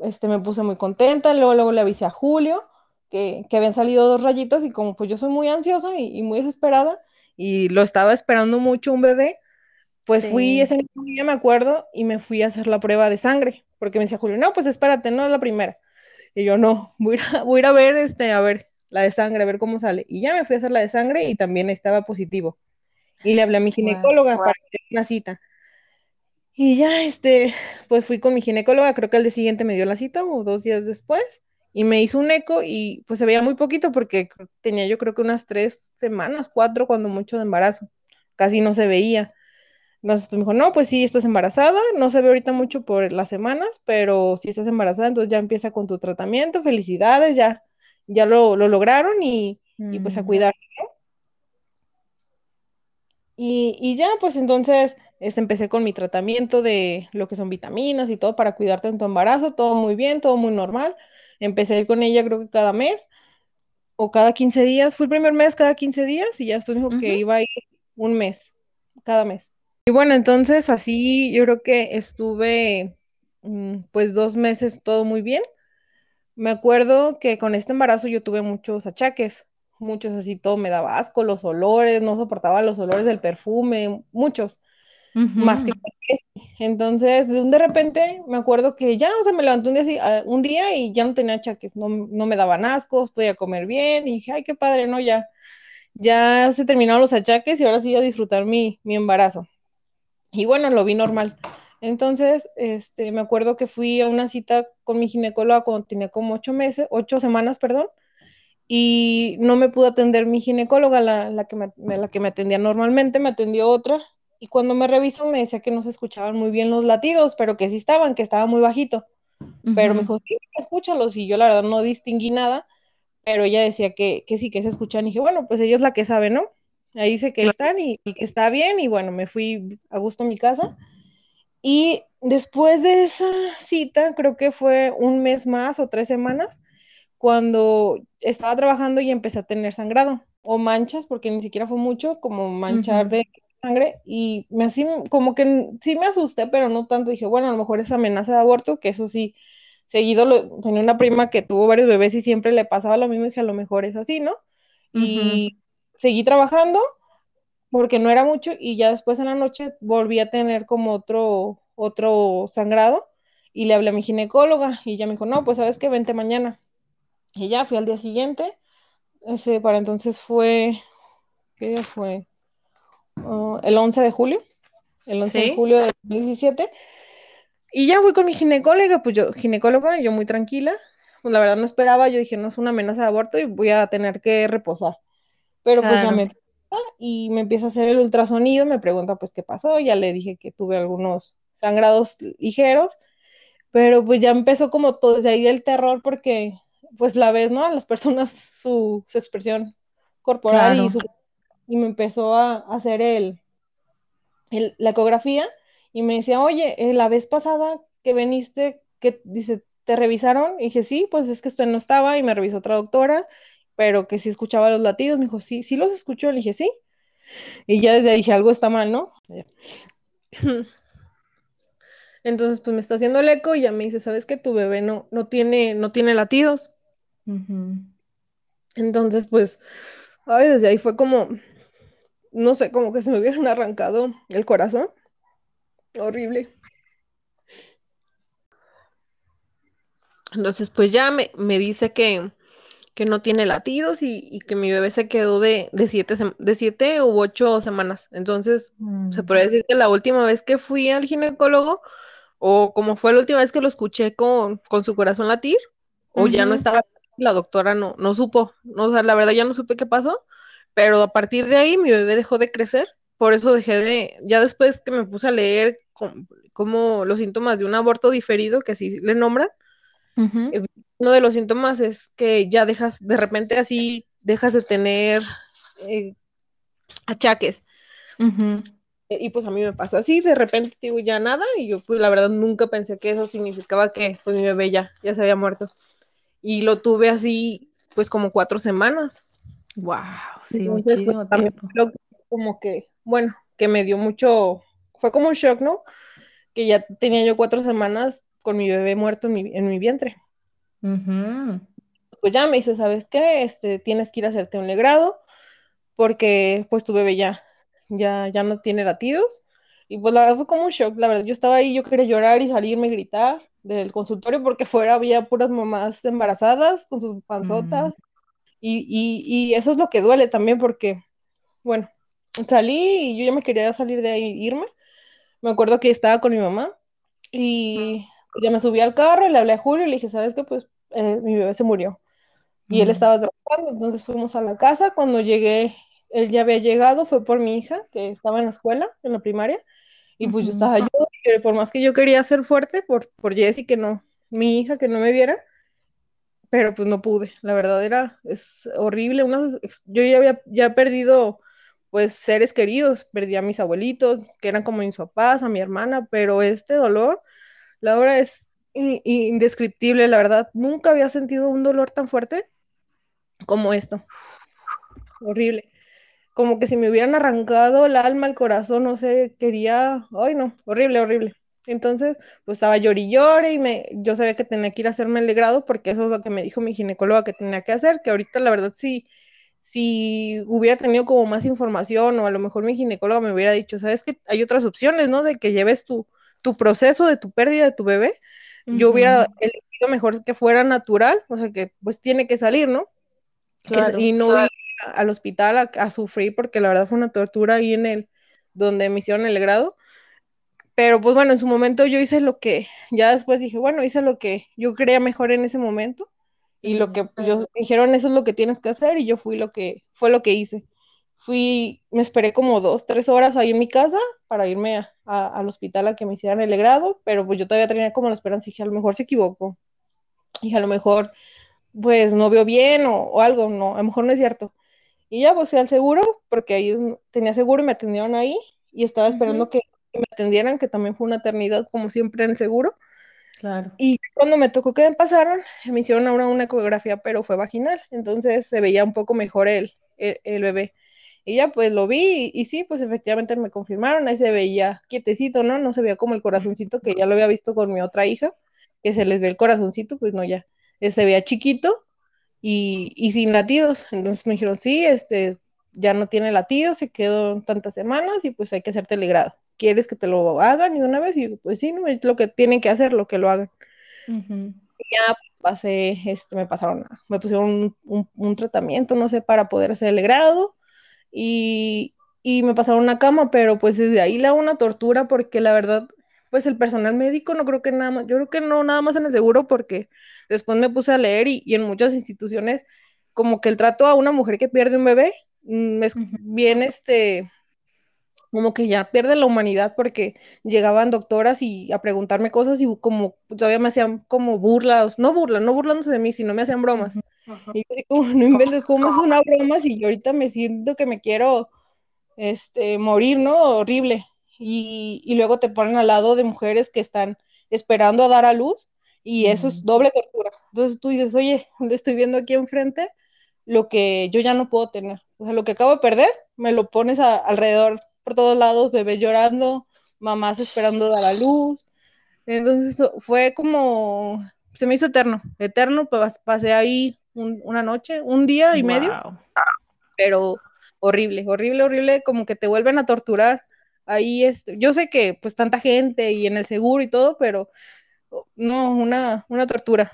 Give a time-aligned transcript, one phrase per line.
[0.01, 1.33] este, me puse muy contenta.
[1.33, 2.68] Luego, luego le avisé a Julio
[3.09, 7.01] que, habían salido dos rayitas y como pues yo soy muy ansiosa y, muy desesperada
[7.35, 9.39] y lo estaba esperando mucho un bebé,
[10.03, 13.63] pues fui ese día, me acuerdo, y me fui a hacer la prueba de sangre,
[13.77, 15.77] porque me decía Julio, no, pues espérate, no es la primera.
[16.33, 19.11] Y yo, no, voy a, voy a ir a ver, este, a ver, la de
[19.11, 20.05] sangre, a ver cómo sale.
[20.09, 22.57] Y ya me fui a hacer la de sangre y también estaba positivo.
[23.23, 25.39] Y le hablé a mi ginecóloga para hacer una cita.
[26.53, 27.53] Y ya, este,
[27.87, 30.43] pues fui con mi ginecóloga, creo que el día siguiente me dio la cita o
[30.43, 31.41] dos días después
[31.73, 34.29] y me hizo un eco y pues se veía muy poquito porque
[34.61, 37.89] tenía yo creo que unas tres semanas, cuatro cuando mucho de embarazo,
[38.35, 39.33] casi no se veía.
[40.01, 43.11] Entonces pues, me dijo, no, pues sí, estás embarazada, no se ve ahorita mucho por
[43.11, 47.63] las semanas, pero si estás embarazada, entonces ya empieza con tu tratamiento, felicidades, ya,
[48.07, 49.59] ya lo, lograron y,
[50.01, 50.25] pues a mm.
[50.25, 50.53] cuidar.
[53.35, 58.09] Y, y, ya, pues entonces este, empecé con mi tratamiento de lo que son vitaminas
[58.09, 60.95] y todo para cuidarte en tu embarazo, todo muy bien, todo muy normal.
[61.39, 63.07] Empecé a ir con ella creo que cada mes
[63.95, 64.95] o cada 15 días.
[64.95, 67.47] Fue el primer mes cada 15 días y ya después dijo que iba a ir
[67.95, 68.53] un mes,
[69.03, 69.51] cada mes.
[69.85, 72.97] Y bueno, entonces así yo creo que estuve
[73.41, 75.43] mm, pues dos meses todo muy bien.
[76.35, 79.45] Me acuerdo que con este embarazo yo tuve muchos achaques,
[79.79, 84.59] muchos así, todo me daba asco, los olores, no soportaba los olores del perfume, muchos,
[85.13, 85.71] más que
[86.59, 90.23] entonces de repente me acuerdo que ya, o sea, me levanté un día, así, ah,
[90.25, 94.07] un día y ya no tenía achaques, no, no me daban asco, podía comer bien
[94.07, 94.99] y dije, ay, qué padre, ¿no?
[94.99, 95.29] Ya,
[95.93, 99.47] ya se terminaron los achaques y ahora sí a disfrutar mi, mi embarazo.
[100.31, 101.37] Y bueno, lo vi normal.
[101.81, 106.33] Entonces, este, me acuerdo que fui a una cita con mi ginecóloga cuando tenía como
[106.35, 107.87] ocho meses, ocho semanas, perdón,
[108.67, 112.57] y no me pudo atender mi ginecóloga, la, la que me, la que me atendía
[112.57, 113.99] normalmente, me atendió otra,
[114.39, 117.57] y cuando me revisó me decía que no se escuchaban muy bien los latidos, pero
[117.57, 119.05] que sí estaban, que estaba muy bajito.
[119.73, 122.67] Pero me dijo, sí, escúchalos, y yo la verdad no distinguí nada,
[123.25, 125.81] pero ella decía que, que sí, que se escuchan, y dije, bueno, pues ella es
[125.81, 126.45] la que sabe, ¿no?
[126.95, 127.51] Ahí dice que Claro.
[127.51, 130.77] están y, y que está bien, y bueno, me fui a gusto a mi casa.
[131.61, 133.25] Y después de esa
[133.59, 136.59] cita, creo que fue un mes más o tres semanas,
[137.17, 142.19] cuando estaba trabajando y empecé a tener sangrado o manchas, porque ni siquiera fue mucho,
[142.21, 143.25] como manchar de
[143.61, 144.01] sangre.
[144.05, 147.11] Y me así, como que sí me asusté, pero no tanto.
[147.11, 149.35] Dije, bueno, a lo mejor es amenaza de aborto, que eso sí,
[149.85, 153.25] seguido lo, tenía una prima que tuvo varios bebés y siempre le pasaba lo mismo.
[153.25, 154.35] Y dije, a lo mejor es así, ¿no?
[154.93, 155.59] Y
[155.97, 156.79] seguí trabajando
[157.69, 161.61] porque no era mucho y ya después en la noche volví a tener como otro,
[161.75, 163.07] otro sangrado
[163.53, 166.13] y le hablé a mi ginecóloga y ya me dijo, no, pues sabes que vente
[166.13, 166.59] mañana.
[167.35, 168.57] Y ya fui al día siguiente,
[169.21, 170.79] ese para entonces fue,
[171.57, 172.28] ¿qué día fue?
[173.25, 174.41] Uh, el 11 de julio,
[175.05, 176.69] el 11 de julio de 2017.
[177.71, 180.73] Y ya fui con mi ginecóloga, pues yo, ginecóloga, yo muy tranquila.
[181.21, 183.69] Pues la verdad no esperaba, yo dije, no es una amenaza de aborto y voy
[183.69, 184.97] a tener que reposar.
[185.63, 186.29] Pero pues ya me
[186.97, 190.37] y me empieza a hacer el ultrasonido, me pregunta pues qué pasó, ya le dije
[190.37, 192.97] que tuve algunos sangrados ligeros,
[193.71, 196.59] pero pues ya empezó como todo desde ahí el terror porque
[196.97, 197.65] pues la ves, ¿no?
[197.65, 199.75] A las personas su, su expresión
[200.21, 200.99] corporal y su
[201.69, 203.39] y me empezó a, a hacer el,
[204.49, 205.47] el, la ecografía
[205.93, 210.59] y me decía, oye, eh, la vez pasada que veniste, que dice, ¿te revisaron?
[210.59, 213.27] Y dije, sí, pues es que usted no estaba y me revisó otra doctora,
[213.75, 216.71] pero que sí escuchaba los latidos, me dijo, sí, sí los escuchó, le dije, sí,
[217.67, 219.13] y ya desde ahí dije, algo está mal, ¿no?
[222.23, 224.81] Entonces, pues me está haciendo el eco y ya me dice, ¿sabes que tu bebé
[224.81, 226.71] no, no tiene, no tiene latidos?
[228.75, 229.59] Entonces, pues,
[230.25, 231.29] ay, desde ahí fue como,
[232.31, 234.87] no sé, como que se me hubieran arrancado el corazón.
[235.99, 236.47] Horrible.
[240.33, 242.31] Entonces, pues ya me, me dice que,
[242.95, 246.55] que no tiene latidos y, y que mi bebé se quedó de, de siete, de
[246.55, 248.09] siete u ocho semanas.
[248.11, 248.73] Entonces,
[249.09, 251.81] se Mm, podría decir que la última vez que fui al ginecólogo,
[252.39, 255.57] o como fue la última vez que lo escuché con, con su corazón latir,
[256.13, 256.83] o ya no estaba,
[257.17, 260.25] la doctora no, no supo, no, o sea, la verdad ya no supe qué pasó,
[260.79, 264.39] pero a partir de ahí mi bebé dejó de crecer, por eso dejé de, ya
[264.39, 268.71] después que me puse a leer com- como los síntomas de un aborto diferido, que
[268.71, 269.49] así le nombran,
[270.15, 270.65] ujú, el-
[270.99, 275.21] uno de los síntomas es que ya dejas, de repente así, dejas de tener
[275.81, 276.15] eh,
[277.07, 277.63] achaques.
[278.17, 278.55] ujú.
[279.09, 281.99] Y pues a mí me pasó así, de repente digo ya nada, y yo pues
[281.99, 285.35] la verdad nunca pensé que eso significaba que pues mi bebé ya, ya se había
[285.35, 285.67] muerto.
[286.41, 289.25] Y lo tuve así pues como cuatro semanas.
[289.75, 290.03] Wow,
[290.49, 291.67] sí, Entonces pues muchísimo también tiempo.
[291.73, 291.85] que
[292.29, 294.61] como que, bueno, que me dio mucho,
[294.95, 295.83] fue como un shock, ¿no?
[296.53, 300.17] Que ya tenía yo cuatro semanas con mi bebé muerto en mi, en mi vientre.
[300.83, 301.59] Ujú,
[302.21, 303.43] Pues ya me dice, ¿sabes qué?
[303.43, 305.17] Este, tienes que ir a hacerte un legrado
[305.95, 307.43] porque pues tu bebé ya,
[307.89, 309.43] ya, ya no tiene latidos.
[309.89, 312.05] Y pues la verdad fue como un shock, la verdad, yo estaba ahí, yo quería
[312.05, 317.23] llorar y salirme y gritar del consultorio porque fuera había puras mamás embarazadas con sus
[317.39, 317.93] mm, panzotas
[318.61, 321.03] y, y, y eso es lo que duele también porque,
[321.63, 321.89] bueno,
[322.49, 322.73] salí
[323.13, 324.65] y yo ya me quería salir de ahí, irme.
[325.41, 326.71] Me acuerdo que estaba con mi mamá
[327.31, 328.07] y
[328.41, 330.43] ya me subí al carro y le hablé a Julio y le dije, ¿sabes qué?
[330.43, 332.01] Pues eh, mi bebé se murió
[332.69, 335.75] y él estaba trabajando, entonces fuimos a la casa, cuando llegué,
[336.09, 339.19] él ya había llegado, fue por mi hija, que estaba en la escuela, en la
[339.19, 339.59] primaria,
[340.19, 340.87] y pues yo ujú, estaba yo,
[341.43, 344.87] por más que yo quería ser fuerte por, por Jessie, que no, mi hija, que
[344.87, 345.43] no me viera,
[346.49, 350.75] pero pues no pude, la verdad era, es horrible, unas, ex- yo ya había ya
[350.75, 351.39] perdido,
[351.89, 356.07] pues, seres queridos, perdí a mis abuelitos, que eran como mis papás, a mi hermana,
[356.11, 357.21] pero este dolor,
[357.81, 362.45] la verdad es in- indescriptible, la verdad, nunca había sentido un dolor tan fuerte
[363.45, 364.05] como esto,
[365.19, 365.71] horrible.
[366.33, 370.57] como que si me hubieran arrancado el alma, el corazón, no sé, quería, ay no,
[370.65, 371.35] horrible, horrible.
[371.71, 374.91] Entonces, pues estaba llori y llore y me, yo sabía que tenía que ir a
[374.91, 377.71] hacerme el legrado porque eso es lo que me dijo mi ginecóloga que tenía que
[377.71, 379.07] hacer, que ahorita la verdad sí,
[379.61, 383.77] si hubiera tenido como más información o a lo mejor mi ginecóloga me hubiera dicho,
[383.77, 385.23] sabes que hay otras opciones, ¿no?
[385.23, 386.07] De que lleves tu,
[386.41, 388.19] tu proceso de tu pérdida de tu bebé,
[388.65, 392.87] yo hubiera elegido mejor que fuera natural, o sea que pues tiene que salir, ¿no?
[393.63, 394.49] Claro, y no ir
[394.93, 398.09] al hospital a, a, sufrir porque la verdad fue una tortura ahí en el,
[398.53, 399.75] donde me hicieron el grado.
[400.79, 404.01] Pero pues bueno, en su momento yo hice lo que, ya después dije, bueno, hice
[404.01, 406.09] lo que yo creía mejor en ese momento
[406.61, 409.17] y lo que ellos me dijeron, eso es lo que tienes que hacer y yo
[409.17, 410.63] fui lo que, fue lo que hice.
[411.17, 415.27] Fui, me esperé como dos, tres horas ahí en mi casa para irme a, a,
[415.27, 418.13] al hospital a que me hicieran el grado, pero pues yo todavía tenía como la
[418.13, 419.57] esperanza y dije, a lo mejor se equivocó
[420.41, 421.11] y a lo mejor
[421.73, 424.53] pues no veo bien o, o, algo, no, a lo mejor no es cierto.
[425.09, 426.77] Y ya pues fui al seguro, porque ahí
[427.11, 428.39] tenía seguro y me atendieron ahí
[428.71, 429.49] y estaba esperando uh -huh.
[429.49, 429.59] que,
[429.91, 432.75] que, me atendieran, que también fue una eternidad como siempre en el seguro.
[433.39, 433.71] Claro.
[433.77, 437.81] Y cuando me tocó que me pasaron, me hicieron ahora una ecografía, pero fue vaginal,
[437.89, 440.73] entonces se veía un poco mejor el, el, el bebé.
[441.25, 444.81] Y ya pues lo vi y, y, sí, pues efectivamente me confirmaron, ahí se veía
[444.89, 445.57] quietecito, ¿no?
[445.59, 448.33] No se veía como el corazoncito que ya lo había visto con mi otra hija,
[448.83, 450.45] que se les ve el corazoncito, pues no, ya
[450.81, 451.75] se veía chiquito
[452.41, 453.85] y, y, sin latidos.
[453.91, 455.37] Entonces me dijeron, sí, este,
[455.73, 459.35] ya no tiene latidos, se quedó tantas semanas y pues hay que hacer telegrado.
[459.59, 461.15] ¿Quieres que te lo hagan y de una vez?
[461.17, 463.51] Y pues sí, no, es lo que tienen que hacer, lo que lo hagan.
[464.07, 464.53] Uh -huh.
[464.79, 469.49] Y ya pasé, este, me pasaron, me pusieron un, un, un, tratamiento, no sé, para
[469.49, 470.55] poder hacer el grado
[471.11, 475.53] y, y me pasaron una cama, pero pues desde ahí la una tortura porque la
[475.53, 475.87] verdad
[476.29, 478.95] pues el personal médico no creo que nada más, yo creo que no nada más
[478.95, 479.89] en el seguro porque
[480.29, 482.63] después me puse a leer y, y en muchas instituciones
[483.13, 485.13] como que el trato a una mujer que pierde un bebé
[485.43, 486.17] mm, es uh -huh.
[486.21, 487.31] bien este
[488.31, 493.15] como que ya pierde la humanidad porque llegaban doctoras y a preguntarme cosas y como
[493.29, 496.95] todavía me hacían como burlas, no burlas, no burlándose de mí, sino me hacían bromas.
[497.53, 500.85] Y yo como, no inventes cómo es una broma si yo ahorita me siento que
[500.85, 501.49] me quiero
[502.17, 503.59] este morir, ¿no?
[503.59, 504.05] Horrible
[504.37, 507.17] y, y, luego te ponen al lado de mujeres que están
[507.49, 508.69] esperando a dar a luz
[509.03, 510.31] y eso es doble tortura.
[510.53, 512.89] Entonces tú dices, oye, estoy viendo aquí enfrente
[513.45, 515.01] lo que yo ya no puedo tener.
[515.17, 518.71] O sea, lo que acabo de perder, me lo pones a, alrededor por todos lados,
[518.71, 519.67] bebés llorando,
[519.99, 521.63] mamás esperando dar a luz.
[522.25, 524.19] Entonces fue como,
[524.53, 528.71] se me hizo eterno, eterno, pues pasé ahí un, una noche, un día y wow.
[528.71, 529.19] medio,
[529.95, 530.37] pero
[530.79, 533.43] horrible, horrible, horrible, como que te vuelven a torturar
[533.85, 537.49] ahí este, yo sé que pues tanta gente y en el seguro y todo, pero
[538.35, 539.91] no, una, una tortura.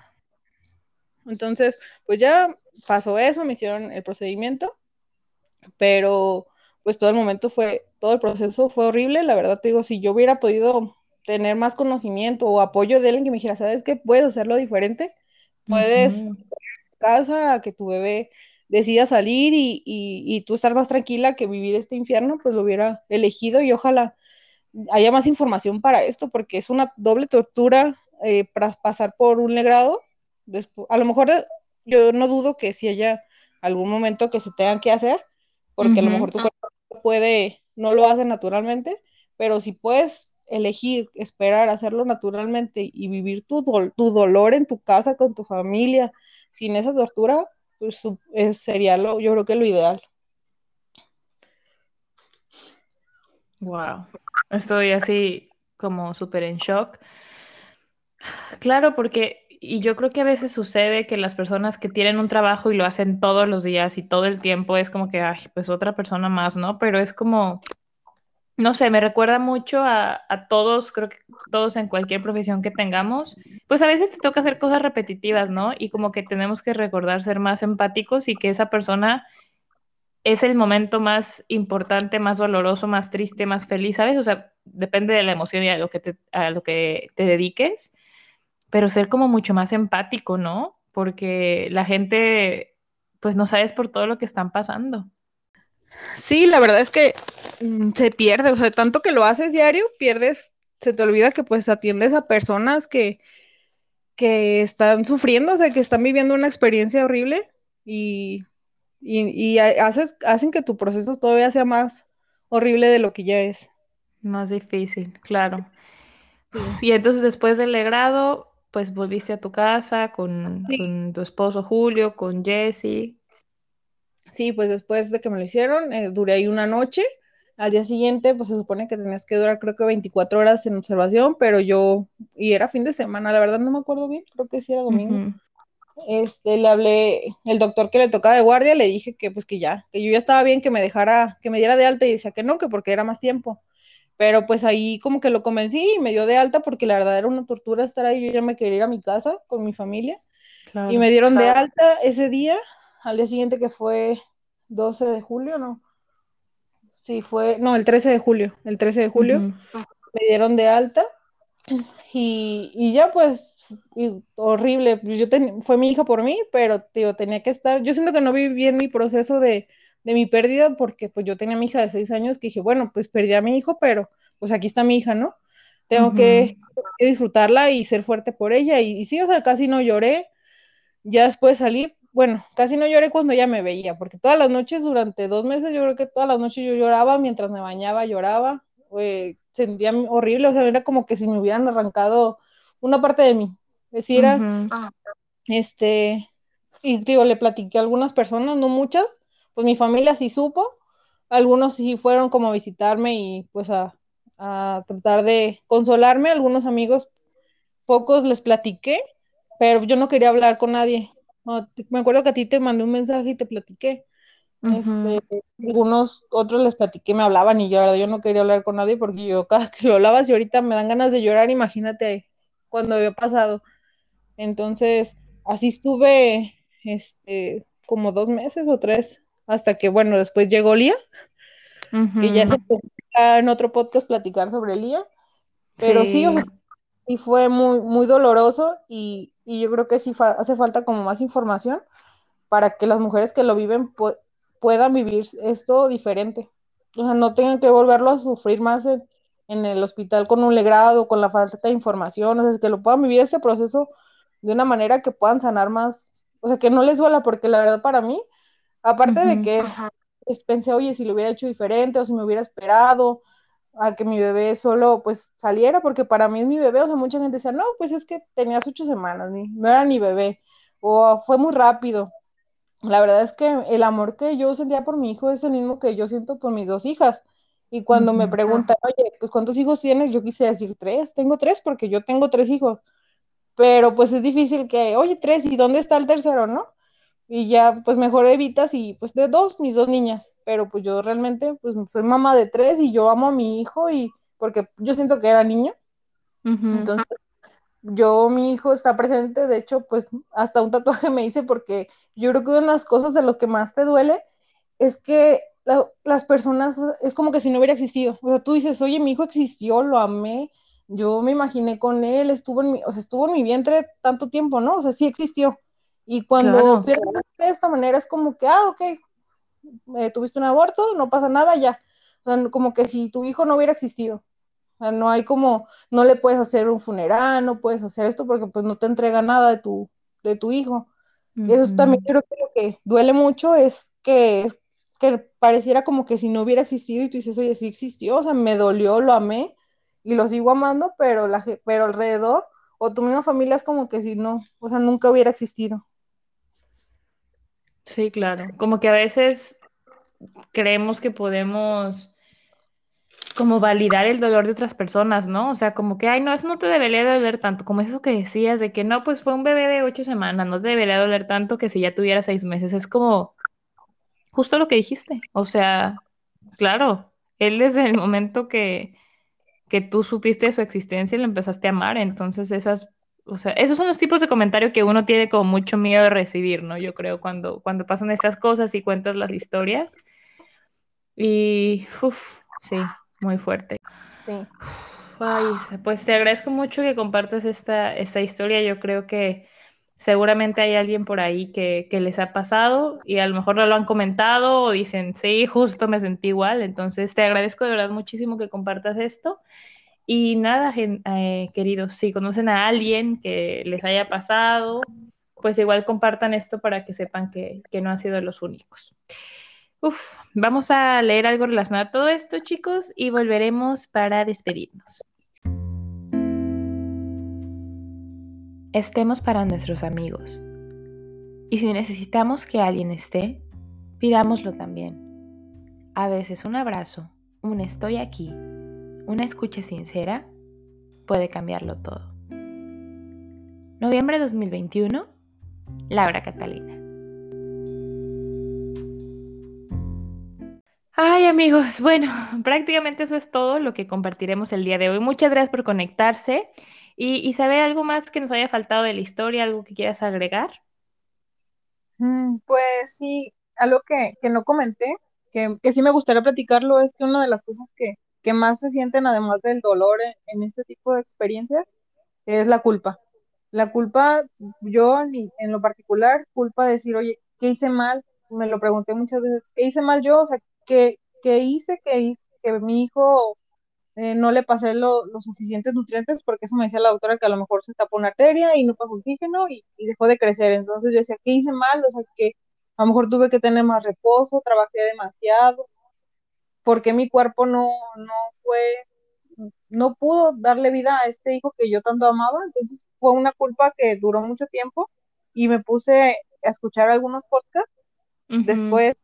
[1.26, 4.78] Entonces, pues ya pasó eso, me hicieron el procedimiento,
[5.78, 6.48] pero
[6.86, 10.00] pues todo el momento fue, todo el proceso fue horrible, la verdad te digo, si
[10.00, 10.96] yo hubiera podido
[11.26, 13.96] tener más conocimiento o apoyo de alguien que me dijera, ¿sabes qué?
[13.96, 15.12] Puedes hacerlo diferente,
[15.68, 16.46] puedes uh -huh.
[17.00, 18.30] casa, que tu bebé
[18.68, 22.62] decida salir y, y, y, tú estar más tranquila que vivir este infierno, pues lo
[22.62, 24.16] hubiera elegido y ojalá
[24.92, 29.56] haya más información para esto, porque es una doble tortura eh, para pasar por un
[29.56, 30.02] legrado.
[30.46, 31.32] Después, a lo mejor
[31.84, 33.24] yo no dudo que si haya
[33.60, 35.26] algún momento que se tengan que hacer,
[35.74, 36.00] porque uh -huh.
[36.00, 36.65] a lo mejor tu cuerpo
[37.06, 39.00] puede, no lo hace naturalmente,
[39.38, 43.64] pero si puedes elegir esperar hacerlo naturalmente y vivir tu,
[43.96, 46.12] tu dolor en tu casa con tu familia
[46.52, 48.02] sin esa tortura, pues
[48.58, 50.02] sería lo, yo creo que lo ideal.
[53.60, 54.08] Wow,
[54.50, 56.98] estoy así como súper en shock.
[58.60, 62.28] Claro, porque, y yo creo que a veces sucede que las personas que tienen un
[62.28, 65.40] trabajo y lo hacen todos los días y todo el tiempo es como que, ay,
[65.54, 66.80] pues otra persona más, ¿no?
[66.80, 67.62] Pero es como,
[68.58, 71.18] no sé, me recuerda mucho a, a, todos, creo que
[71.52, 73.38] todos en cualquier profesión que tengamos,
[73.68, 75.74] pues a veces te toca hacer cosas repetitivas, ¿no?
[75.78, 79.26] Y como que tenemos que recordar ser más empáticos y que esa persona
[80.26, 84.18] es el momento más importante, más doloroso, más triste, más feliz, ¿sabes?
[84.18, 87.26] O sea, depende de la emoción y a lo que te, a lo que te
[87.26, 87.94] dediques,
[88.76, 90.78] pero ser como mucho más empático, ¿no?
[90.92, 92.76] Porque la gente,
[93.22, 95.10] pues no sabes por todo lo que están pasando.
[96.18, 97.14] Sí, la verdad es que
[97.62, 101.46] mm, se pierde, o sea, tanto que lo haces diario, pierdes, se te olvida que
[101.46, 103.22] pues atiendes a personas que,
[104.18, 107.50] que están sufriendo, o sea, que están viviendo una experiencia horrible
[107.86, 108.44] y,
[109.00, 112.08] y, y haces, hacen que tu proceso todavía sea más
[112.50, 113.70] horrible de lo que ya es.
[114.22, 115.66] Más difícil, claro.
[116.52, 116.60] Sí.
[116.82, 120.78] Y entonces después del legrado, pues volviste a tu casa con, sí.
[120.78, 123.14] con tu esposo Julio, con Jesse.
[124.34, 127.02] Sí, pues después de que me lo hicieron, eh, duré ahí una noche.
[127.56, 130.76] Al día siguiente, pues se supone que tenías que durar creo que 24 horas en
[130.76, 134.46] observación, pero yo, y era fin de semana, la verdad no me acuerdo bien, creo
[134.50, 135.34] que sí era domingo.
[136.10, 139.58] Este, le hablé, el doctor que le tocaba de guardia, le dije que pues que
[139.58, 142.12] ya, que yo ya estaba bien, que me dejara, que me diera de alta y
[142.12, 143.62] decía que no, que porque era más tiempo.
[144.18, 147.18] Pero pues ahí como que lo convencí y me dio de alta porque la verdad
[147.18, 149.74] era una tortura estar ahí, yo ya me quería ir a mi casa con mi
[149.74, 150.18] familia.
[150.90, 152.58] y me dieron de alta ese día,
[153.04, 154.20] al día siguiente que fue
[154.68, 155.82] 12 de julio, ¿no?
[157.02, 161.06] Sí, fue, no, el 13 de julio, el 13 de julio me dieron de alta
[162.14, 163.58] y, y ya pues
[164.36, 165.28] horrible, yo
[165.62, 168.54] fue mi hija por mí, pero tío, tenía que estar, yo siento que no viví
[168.54, 169.68] bien mi proceso de,
[170.06, 172.92] de mi pérdida porque pues yo tenía mi hija de seis años que dije, bueno,
[172.94, 175.36] pues perdí a mi hijo, pero pues aquí está mi hija, ¿no?
[175.88, 176.58] Tengo que,
[177.00, 180.30] disfrutarla y ser fuerte por ella y, y sí, o sea, casi no lloré,
[181.04, 184.82] ya después salí, bueno, casi no lloré cuando ella me veía, porque todas las noches,
[184.82, 188.64] durante dos meses, yo creo que todas las noches yo lloraba, mientras me bañaba, lloraba,
[189.52, 192.38] sentía horrible, o sea, era como que si me hubieran arrancado
[192.80, 193.58] una parte de mí.
[193.92, 194.26] Es decir,
[195.48, 196.30] este,
[196.82, 199.06] y digo, le platiqué a algunas personas, no muchas,
[199.56, 200.78] pues mi familia sí supo,
[201.30, 203.98] algunos sí fueron como a visitarme y pues a,
[204.38, 207.10] a tratar de consolarme, algunos amigos,
[207.88, 209.00] pocos les platiqué,
[209.60, 211.12] pero yo no quería hablar con nadie,
[211.90, 214.06] me acuerdo que a ti te mandé un mensaje y te platiqué.
[214.68, 215.22] Este,
[215.60, 218.78] algunos otros les platiqué, me hablaban y yo, la verdad, yo no quería hablar con
[218.78, 222.28] nadie porque yo cada que lo hablabas y ahorita me dan ganas de llorar, imagínate
[222.70, 223.62] cuando había pasado.
[224.38, 230.96] Entonces, así estuve, este, como dos meses o tres, hasta que, bueno, después llegó Lía,
[232.20, 232.58] que ya se
[233.18, 235.06] en otro podcast platicar sobre Lía,
[235.78, 236.26] pero sí,
[237.08, 241.22] sí fue muy, muy doloroso y, y yo creo que sí hace falta como más
[241.22, 241.82] información
[242.50, 243.94] para que las mujeres que lo viven
[244.60, 246.50] puedan vivir esto diferente.
[246.96, 249.04] O sea, no tengan que volverlo a sufrir más en,
[249.48, 253.02] el hospital con un legrado, con la falta de información, o sea, que lo puedan
[253.02, 253.90] vivir este proceso
[254.42, 257.60] de una manera que puedan sanar más, o sea, que no les duela, porque la
[257.60, 258.20] verdad para mí,
[258.86, 259.64] aparte de que
[260.48, 263.22] pensé, oye, si lo hubiera hecho diferente o si me hubiera esperado,
[263.74, 266.96] a que mi bebé solo pues saliera, porque para mí es mi bebé, o sea,
[266.96, 270.42] mucha gente decía, no, pues es que tenías ocho semanas, ni, no era ni bebé,
[270.80, 272.12] o fue muy rápido.
[272.82, 275.80] La verdad es que el amor que yo sentía por mi hijo es el mismo
[275.80, 277.22] que yo siento por mis dos hijas.
[277.72, 280.12] Y cuando me preguntan, oye, pues ¿cuántos hijos tienes?
[280.12, 282.80] Yo quise decir tres, tengo tres porque yo tengo tres hijos.
[283.56, 286.66] Pero pues es difícil que, oye, tres, ¿y dónde está el tercero, no?
[287.28, 291.02] Y ya, pues mejor evitas y pues de dos, mis dos niñas pero pues yo
[291.02, 294.94] realmente pues soy mamá de tres y yo amo a mi hijo y porque yo
[294.94, 295.74] siento que era niño.
[296.44, 297.06] Entonces,
[297.82, 302.30] yo, mi hijo está presente, de hecho, pues hasta un tatuaje me hice porque yo
[302.30, 304.22] creo que una de las cosas de lo que más te duele
[304.78, 305.42] es que
[306.04, 308.20] las personas, es como que si no hubiera existido.
[308.22, 310.52] O sea, tú dices, oye, mi hijo existió, lo amé,
[310.88, 314.30] yo me imaginé con él, estuvo en mi, o sea, estuvo en mi vientre tanto
[314.30, 314.76] tiempo, ¿no?
[314.76, 315.60] O sea, sí existió.
[316.06, 318.82] Y cuando de esta manera es como que, ah, ok,
[319.98, 321.82] eh, tuviste un aborto, no pasa nada, ya.
[322.24, 324.24] O sea, como que si tu hijo no hubiera existido.
[324.78, 328.28] O sea, no hay como, no le puedes hacer un funeral, no puedes hacer esto
[328.28, 329.90] porque pues no te entrega nada de tu,
[330.24, 330.88] de tu hijo.
[331.38, 334.50] Y eso también creo que lo que duele mucho es que,
[335.00, 338.24] que pareciera como que si no hubiera existido y tú dices, oye, sí existió, o
[338.24, 339.54] sea, me dolió, lo amé
[340.02, 342.46] y lo sigo amando, pero, la, pero alrededor,
[342.78, 345.86] o tu misma familia es como que si no, o sea, nunca hubiera existido.
[347.86, 348.46] Sí, claro.
[348.58, 349.58] Como que a veces
[350.52, 352.16] creemos que podemos
[353.36, 355.52] como validar el dolor de otras personas, ¿no?
[355.52, 358.12] O sea, como que, ay, no, eso no te debería doler tanto, como eso que
[358.12, 361.28] decías de que no, pues fue un bebé de ocho semanas, no te debería doler
[361.28, 363.36] tanto que si ya tuviera seis meses, es como
[364.32, 365.98] justo lo que dijiste, o sea,
[366.58, 368.96] claro, él desde el momento que,
[369.70, 372.90] que tú supiste de su existencia y lo empezaste a amar, entonces esas
[373.26, 376.10] o sea, esos son los tipos de comentarios que uno tiene como mucho miedo de
[376.12, 376.78] recibir, ¿no?
[376.78, 379.92] Yo creo cuando, cuando pasan estas cosas y cuentas las historias.
[381.16, 382.76] Y, uff, sí,
[383.22, 383.78] muy fuerte.
[384.14, 384.46] Sí.
[385.20, 385.44] Ay,
[385.84, 388.62] pues te agradezco mucho que compartas esta, esta historia.
[388.62, 389.48] Yo creo que
[389.98, 393.66] seguramente hay alguien por ahí que, que, les ha pasado y a lo mejor no
[393.66, 396.62] lo han comentado o dicen, sí, justo me sentí igual.
[396.62, 399.40] Entonces te agradezco de verdad muchísimo que compartas esto
[400.06, 404.80] y nada, eh, queridos, si conocen a alguien que les haya pasado,
[405.34, 408.96] pues igual compartan esto para que sepan que, no han sido los únicos.
[410.34, 415.04] Vamos a leer algo relacionado a todo esto, chicos, y volveremos para despedirnos.
[418.74, 420.42] Estemos para nuestros amigos.
[421.50, 423.42] Y si necesitamos que alguien esté,
[424.00, 425.00] pidámoslo también.
[425.96, 428.34] A veces un abrazo, un estoy aquí,
[429.08, 430.26] una escucha sincera
[431.06, 432.14] puede cambiarlo todo.
[433.80, 435.08] Noviembre 2021,
[435.90, 436.82] Laura Catalina.
[440.94, 442.12] Ay amigos, bueno,
[442.44, 445.00] prácticamente eso es todo lo que compartiremos el día de hoy.
[445.00, 446.50] Muchas gracias por conectarse
[446.96, 450.52] y, saber algo más que nos haya faltado de la historia, algo que quieras agregar.
[451.98, 454.96] Mm, pues sí, algo que, que no comenté,
[455.32, 458.60] que, que, sí me gustaría platicarlo, es que una de las cosas que, que más
[458.60, 461.64] se sienten, además del dolor en, este tipo de experiencias,
[462.26, 463.00] es la culpa.
[463.52, 464.24] La culpa,
[464.62, 468.04] yo en lo particular, culpa de decir, oye, ¿qué hice mal?
[468.30, 470.22] Me lo pregunté muchas veces, ¿qué hice mal yo?
[470.24, 473.38] O sea, ¿qué, qué hice que, que mi hijo
[473.96, 477.30] eh, no le pasé los suficientes nutrientes porque eso me decía la doctora que a
[477.30, 480.52] lo mejor se tapó una arteria y no pasó oxígeno y, dejó de crecer.
[480.54, 481.84] Entonces yo decía, ¿qué hice mal?
[481.88, 482.34] O sea, que
[482.78, 485.68] a lo mejor tuve que tener más reposo, trabajé demasiado,
[486.66, 488.60] porque mi cuerpo no, no fue,
[489.70, 492.40] no pudo darle vida a este hijo que yo tanto amaba.
[492.44, 494.90] Entonces fue una culpa que duró mucho tiempo
[495.32, 497.72] y me puse a escuchar algunos podcasts.
[498.28, 498.96] Después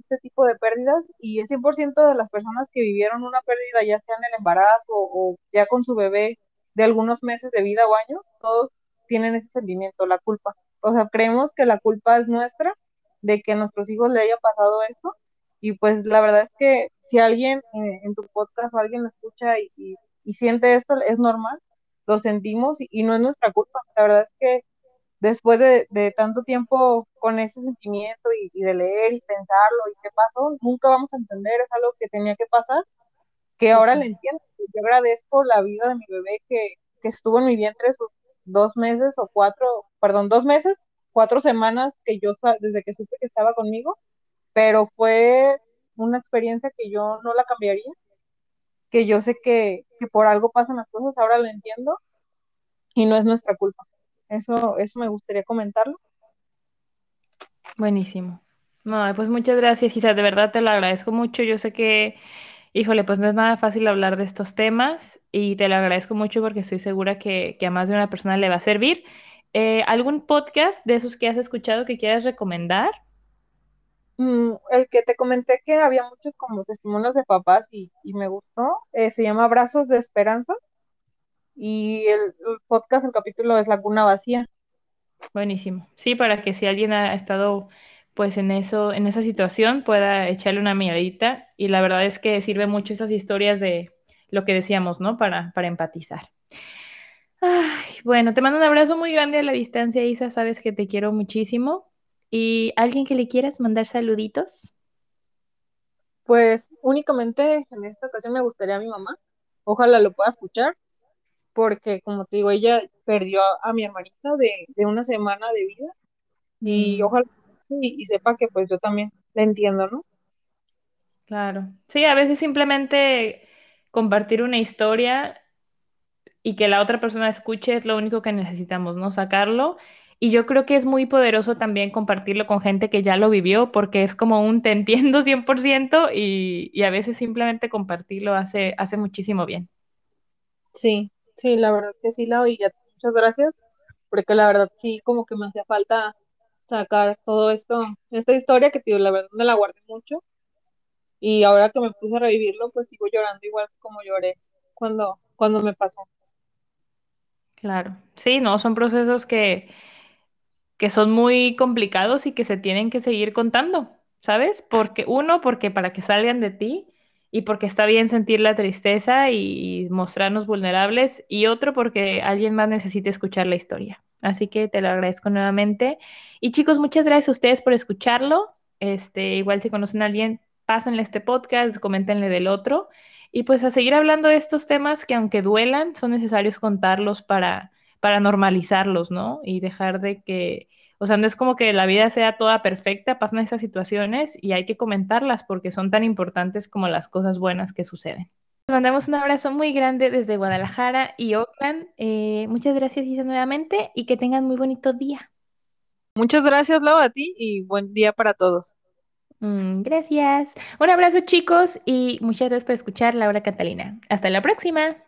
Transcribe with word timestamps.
este 0.00 0.18
tipo 0.18 0.44
de 0.44 0.56
pérdidas 0.56 1.04
y 1.20 1.38
el 1.38 1.46
100% 1.46 2.08
de 2.08 2.14
las 2.16 2.28
personas 2.30 2.68
que 2.72 2.80
vivieron 2.80 3.22
una 3.22 3.40
pérdida, 3.42 3.86
ya 3.86 4.00
sea 4.00 4.16
en 4.18 4.24
el 4.24 4.38
embarazo 4.38 4.88
o, 4.88 5.36
ya 5.52 5.66
con 5.66 5.84
su 5.84 5.94
bebé 5.94 6.40
de 6.74 6.84
algunos 6.84 7.22
meses 7.22 7.52
de 7.52 7.62
vida 7.62 7.86
o 7.86 7.94
años, 7.94 8.22
todos 8.40 8.70
tienen 9.06 9.36
ese 9.36 9.48
sentimiento, 9.50 10.04
la 10.06 10.18
culpa. 10.18 10.56
O 10.80 10.92
sea, 10.92 11.08
creemos 11.10 11.52
que 11.54 11.64
la 11.64 11.78
culpa 11.78 12.18
es 12.18 12.26
nuestra 12.26 12.74
de 13.22 13.40
que 13.40 13.52
a 13.52 13.56
nuestros 13.56 13.88
hijos 13.88 14.10
le 14.10 14.20
haya 14.20 14.36
pasado 14.38 14.82
esto 14.82 15.14
y 15.64 15.72
pues 15.72 16.04
la 16.04 16.20
verdad 16.20 16.42
es 16.42 16.50
que 16.58 16.88
si 17.06 17.18
alguien 17.18 17.60
eh, 17.72 18.00
en 18.02 18.14
tu 18.14 18.26
podcast 18.34 18.74
o 18.74 18.78
alguien 18.78 19.02
lo 19.02 19.08
escucha 19.08 19.58
y, 19.58 19.96
siente 20.30 20.74
esto, 20.74 20.94
es 21.06 21.18
normal, 21.18 21.58
lo 22.06 22.18
sentimos 22.18 22.82
y, 22.82 22.88
y, 22.90 23.02
no 23.02 23.14
es 23.14 23.20
nuestra 23.20 23.50
culpa. 23.50 23.80
La 23.96 24.02
verdad 24.02 24.22
es 24.24 24.32
que 24.38 24.64
después 25.20 25.58
de, 25.58 25.86
tanto 26.18 26.42
tiempo 26.42 27.08
con 27.18 27.38
ese 27.38 27.62
sentimiento 27.62 28.28
y, 28.52 28.60
de 28.62 28.74
leer 28.74 29.14
y 29.14 29.22
pensarlo 29.22 29.82
y 29.90 29.94
qué 30.02 30.10
pasó, 30.14 30.54
nunca 30.60 30.90
vamos 30.90 31.10
a 31.14 31.16
entender, 31.16 31.54
es 31.62 31.72
algo 31.72 31.94
que 31.98 32.08
tenía 32.08 32.36
que 32.36 32.44
pasar, 32.50 32.84
que 33.56 33.72
ahora 33.72 33.94
le 33.94 34.06
entiendo. 34.08 34.42
Yo 34.58 34.80
agradezco 34.82 35.44
la 35.44 35.62
vida 35.62 35.88
de 35.88 35.94
mi 35.94 36.04
bebé 36.10 36.42
que, 36.46 36.74
que 37.02 37.08
estuvo 37.08 37.38
en 37.38 37.46
mi 37.46 37.56
vientre 37.56 37.90
sus 37.94 38.08
dos 38.44 38.76
meses 38.76 39.14
o 39.16 39.30
cuatro, 39.32 39.66
perdón, 39.98 40.28
dos 40.28 40.44
meses, 40.44 40.76
cuatro 41.12 41.40
semanas 41.40 41.94
que 42.04 42.18
yo, 42.18 42.34
desde 42.60 42.82
que 42.82 42.92
supe 42.92 43.16
que 43.18 43.26
estaba 43.26 43.54
conmigo, 43.54 43.96
pero 44.54 44.86
fue 44.96 45.60
una 45.96 46.16
experiencia 46.16 46.72
que 46.76 46.90
yo 46.90 47.20
no 47.22 47.34
la 47.34 47.44
cambiaría, 47.44 47.92
que 48.88 49.04
yo 49.04 49.20
sé 49.20 49.36
que, 49.42 49.84
que 49.98 50.06
por 50.06 50.26
algo 50.26 50.50
pasan 50.50 50.76
las 50.76 50.88
cosas, 50.88 51.18
ahora 51.18 51.36
lo 51.38 51.46
entiendo 51.46 51.98
y 52.94 53.04
no 53.04 53.16
es 53.16 53.26
nuestra 53.26 53.56
culpa. 53.56 53.84
Eso, 54.28 54.78
eso 54.78 55.00
me 55.00 55.08
gustaría 55.08 55.42
comentarlo. 55.42 56.00
Buenísimo. 57.76 58.40
No, 58.84 59.12
pues 59.16 59.28
muchas 59.28 59.56
gracias, 59.56 59.96
Isa, 59.96 60.14
de 60.14 60.22
verdad 60.22 60.52
te 60.52 60.60
lo 60.60 60.70
agradezco 60.70 61.10
mucho. 61.10 61.42
Yo 61.42 61.58
sé 61.58 61.72
que, 61.72 62.16
híjole, 62.72 63.02
pues 63.04 63.18
no 63.18 63.28
es 63.28 63.34
nada 63.34 63.56
fácil 63.56 63.86
hablar 63.88 64.16
de 64.16 64.24
estos 64.24 64.54
temas 64.54 65.20
y 65.32 65.56
te 65.56 65.68
lo 65.68 65.76
agradezco 65.76 66.14
mucho 66.14 66.40
porque 66.42 66.60
estoy 66.60 66.78
segura 66.78 67.18
que, 67.18 67.58
a 67.66 67.70
más 67.70 67.88
de 67.88 67.94
una 67.94 68.10
persona 68.10 68.36
le 68.36 68.48
va 68.48 68.56
a 68.56 68.60
servir. 68.60 69.04
Eh, 69.54 69.82
¿Algún 69.86 70.26
podcast 70.26 70.84
de 70.84 70.96
esos 70.96 71.16
que 71.16 71.28
has 71.28 71.36
escuchado 71.36 71.84
que 71.84 71.98
quieras 71.98 72.24
recomendar? 72.24 72.90
Mm, 74.16 74.52
el 74.70 74.88
que 74.88 75.02
te 75.02 75.16
comenté 75.16 75.60
que 75.64 75.74
había 75.74 76.08
muchos 76.08 76.34
como 76.36 76.64
testimonios 76.64 77.14
de 77.14 77.24
papás 77.24 77.68
y, 77.70 77.90
me 78.04 78.28
gustó, 78.28 78.78
eh, 78.92 79.10
se 79.10 79.22
llama 79.22 79.48
Brazos 79.48 79.88
de 79.88 79.98
Esperanza 79.98 80.54
y 81.56 82.06
el, 82.06 82.34
podcast, 82.66 83.04
el 83.04 83.12
capítulo 83.12 83.58
es 83.58 83.68
Laguna 83.68 84.04
Vacía. 84.04 84.46
Buenísimo. 85.32 85.88
Sí, 85.96 86.14
para 86.14 86.42
que 86.42 86.54
si 86.54 86.66
alguien 86.66 86.92
ha 86.92 87.14
estado 87.14 87.68
pues 88.14 88.36
en 88.36 88.52
eso, 88.52 88.92
en 88.92 89.08
esa 89.08 89.22
situación, 89.22 89.82
pueda 89.82 90.28
echarle 90.28 90.60
una 90.60 90.74
miradita. 90.74 91.48
Y 91.56 91.68
la 91.68 91.82
verdad 91.82 92.04
es 92.04 92.20
que 92.20 92.40
sirve 92.42 92.66
mucho 92.68 92.92
esas 92.92 93.10
historias 93.10 93.58
de 93.58 93.92
lo 94.30 94.44
que 94.44 94.54
decíamos, 94.54 95.00
¿no? 95.00 95.16
Para, 95.16 95.52
para 95.54 95.66
empatizar. 95.66 96.28
Ay, 97.40 97.96
bueno, 98.04 98.32
te 98.32 98.40
mando 98.40 98.58
un 98.58 98.64
abrazo 98.64 98.96
muy 98.96 99.12
grande 99.12 99.38
a 99.38 99.42
la 99.42 99.52
distancia, 99.52 100.04
Isa. 100.04 100.30
Sabes 100.30 100.60
que 100.60 100.72
te 100.72 100.86
quiero 100.86 101.12
muchísimo. 101.12 101.92
¿Y 102.30 102.72
alguien 102.76 103.06
que 103.06 103.14
le 103.14 103.28
quieras 103.28 103.60
mandar 103.60 103.86
saluditos? 103.86 104.74
Pues 106.24 106.70
únicamente 106.82 107.66
en 107.70 107.84
esta 107.84 108.06
ocasión 108.06 108.32
me 108.32 108.40
gustaría 108.40 108.76
a 108.76 108.80
mi 108.80 108.88
mamá. 108.88 109.18
Ojalá 109.64 110.00
lo 110.00 110.12
pueda 110.12 110.30
escuchar 110.30 110.76
porque 111.54 112.00
como 112.02 112.26
te 112.26 112.36
digo, 112.36 112.50
ella 112.50 112.82
perdió 113.04 113.40
a, 113.62 113.72
mi 113.72 113.84
hermanita 113.84 114.30
de, 114.36 114.84
una 114.84 115.04
semana 115.04 115.46
de 115.52 115.64
vida 115.64 115.92
y 116.60 116.98
mm. 117.00 117.04
ojalá 117.04 117.24
y, 117.68 118.04
sepa 118.04 118.36
que 118.36 118.48
pues 118.48 118.68
yo 118.68 118.78
también 118.78 119.12
la 119.32 119.42
entiendo, 119.42 119.88
¿no? 119.88 120.04
Claro. 121.26 121.68
Sí, 121.88 122.04
a 122.04 122.14
veces 122.14 122.38
simplemente 122.38 123.48
compartir 123.90 124.42
una 124.42 124.58
historia 124.58 125.40
y 126.42 126.56
que 126.56 126.68
la 126.68 126.82
otra 126.82 127.00
persona 127.00 127.28
escuche 127.28 127.74
es 127.74 127.86
lo 127.86 127.96
único 127.96 128.20
que 128.20 128.32
necesitamos, 128.32 128.96
¿no? 128.96 129.10
Sacarlo. 129.12 129.78
Y 130.20 130.30
yo 130.30 130.46
creo 130.46 130.66
que 130.66 130.76
es 130.76 130.86
muy 130.86 131.06
poderoso 131.06 131.56
también 131.56 131.90
compartirlo 131.90 132.46
con 132.46 132.60
gente 132.60 132.90
que 132.90 133.02
ya 133.02 133.16
lo 133.16 133.30
vivió, 133.30 133.72
porque 133.72 134.02
es 134.02 134.14
como 134.14 134.42
un 134.44 134.62
te 134.62 134.72
entiendo 134.72 135.22
100% 135.22 136.08
y, 136.12 136.70
y 136.72 136.82
a 136.84 136.90
veces 136.90 137.16
simplemente 137.18 137.68
compartirlo 137.70 138.34
hace, 138.34 138.74
hace 138.78 138.96
muchísimo 138.96 139.46
bien. 139.46 139.68
Sí, 140.74 141.10
Sí, 141.36 141.56
la 141.56 141.72
verdad 141.72 141.92
que 142.02 142.12
sí, 142.12 142.26
la 142.26 142.46
ya 142.48 142.70
Muchas 142.94 143.12
gracias, 143.14 143.54
porque 144.10 144.34
la 144.34 144.46
verdad 144.46 144.70
sí, 144.76 145.00
como 145.04 145.26
que 145.26 145.36
me 145.36 145.46
hacía 145.48 145.64
falta 145.66 146.16
sacar 146.68 147.18
todo 147.24 147.50
esto, 147.50 147.84
esta 148.10 148.32
historia 148.34 148.70
que, 148.70 148.80
tío, 148.80 148.98
la 148.98 149.10
verdad 149.10 149.28
me 149.32 149.44
la 149.44 149.54
guardé 149.54 149.80
mucho. 149.88 150.22
Y 151.20 151.42
ahora 151.44 151.70
que 151.70 151.80
me 151.80 151.90
puse 151.92 152.16
a 152.16 152.20
revivirlo, 152.20 152.70
pues 152.70 152.88
sigo 152.88 153.06
llorando 153.12 153.40
igual 153.46 153.68
como 153.80 154.00
lloré 154.04 154.38
cuando, 154.74 155.18
cuando 155.36 155.60
me 155.62 155.74
pasó. 155.74 156.02
Claro, 157.56 157.96
sí, 158.14 158.40
no, 158.40 158.58
son 158.58 158.74
procesos 158.74 159.24
que, 159.26 159.68
que 160.76 160.90
son 160.90 161.10
muy 161.10 161.56
complicados 161.56 162.26
y 162.26 162.32
que 162.32 162.44
se 162.44 162.56
tienen 162.56 162.90
que 162.90 163.00
seguir 163.00 163.32
contando, 163.32 163.90
¿sabes? 164.20 164.62
Porque 164.68 165.04
uno, 165.06 165.40
porque 165.40 165.70
para 165.70 165.92
que 165.92 166.02
salgan 166.02 166.40
de 166.40 166.50
ti, 166.50 166.86
y 167.30 167.42
porque 167.42 167.66
está 167.66 167.84
bien 167.86 168.08
sentir 168.08 168.38
la 168.38 168.54
tristeza 168.54 169.30
y 169.32 169.88
mostrarnos 169.90 170.46
vulnerables, 170.46 171.24
y 171.28 171.46
otro 171.46 171.72
porque 171.74 172.22
alguien 172.22 172.54
más 172.54 172.68
necesita 172.68 173.10
escuchar 173.10 173.48
la 173.48 173.56
historia. 173.56 174.04
Así 174.20 174.46
que 174.48 174.68
te 174.68 174.80
lo 174.80 174.88
agradezco 174.88 175.30
nuevamente. 175.30 175.98
Y 176.40 176.52
chicos, 176.52 176.78
muchas 176.78 177.04
gracias 177.06 177.28
a 177.28 177.32
ustedes 177.32 177.60
por 177.60 177.72
escucharlo. 177.72 178.54
Este, 178.80 179.34
igual 179.34 179.60
si 179.60 179.68
conocen 179.68 180.02
a 180.02 180.06
alguien, 180.06 180.40
pásenle 180.64 181.02
este 181.02 181.20
podcast, 181.20 181.78
coméntenle 181.78 182.28
del 182.28 182.46
otro. 182.46 182.88
Y 183.32 183.42
pues 183.42 183.64
a 183.64 183.72
seguir 183.72 183.94
hablando 183.94 184.28
de 184.28 184.36
estos 184.36 184.68
temas 184.68 185.04
que 185.04 185.14
aunque 185.14 185.42
duelan, 185.42 185.96
son 185.96 186.12
necesarios 186.12 186.60
contarlos 186.60 187.22
para, 187.22 187.72
para 188.04 188.20
normalizarlos, 188.20 189.10
¿no? 189.10 189.40
Y 189.44 189.60
dejar 189.60 190.02
de 190.02 190.22
que 190.22 190.68
o 190.98 191.06
sea, 191.06 191.16
no 191.16 191.26
es 191.26 191.36
como 191.36 191.56
que 191.56 191.72
la 191.72 191.86
vida 191.86 192.10
sea 192.10 192.36
toda 192.36 192.60
perfecta, 192.60 193.18
pasan 193.18 193.38
esas 193.38 193.62
situaciones 193.62 194.36
y 194.42 194.52
hay 194.52 194.66
que 194.66 194.76
comentarlas 194.76 195.42
porque 195.42 195.70
son 195.70 195.90
tan 195.90 196.04
importantes 196.04 196.68
como 196.68 196.86
las 196.86 197.08
cosas 197.08 197.38
buenas 197.38 197.72
que 197.72 197.82
suceden. 197.84 198.30
Les 198.68 198.74
mandamos 198.74 199.08
un 199.08 199.14
abrazo 199.14 199.50
muy 199.52 199.72
grande 199.72 200.10
desde 200.10 200.36
Guadalajara 200.36 201.14
y 201.16 201.34
Oakland. 201.34 201.86
Eh, 201.96 202.44
muchas 202.50 202.74
gracias, 202.74 203.06
Isa, 203.06 203.24
nuevamente 203.24 203.90
y 203.94 204.04
que 204.04 204.18
tengan 204.18 204.44
muy 204.44 204.56
bonito 204.56 204.92
día. 204.92 205.30
Muchas 206.14 206.44
gracias, 206.44 206.82
Lau, 206.82 206.98
a 206.98 207.08
ti 207.08 207.34
y 207.38 207.62
buen 207.62 207.94
día 207.94 208.12
para 208.12 208.34
todos. 208.34 208.74
Mm, 209.40 209.80
gracias. 209.80 210.54
Un 210.78 210.90
abrazo, 210.90 211.20
chicos, 211.20 211.80
y 211.86 212.18
muchas 212.20 212.50
gracias 212.50 212.66
por 212.66 212.74
escuchar 212.74 213.14
Laura 213.14 213.42
Catalina. 213.42 213.98
Hasta 214.10 214.28
la 214.28 214.42
próxima. 214.42 215.03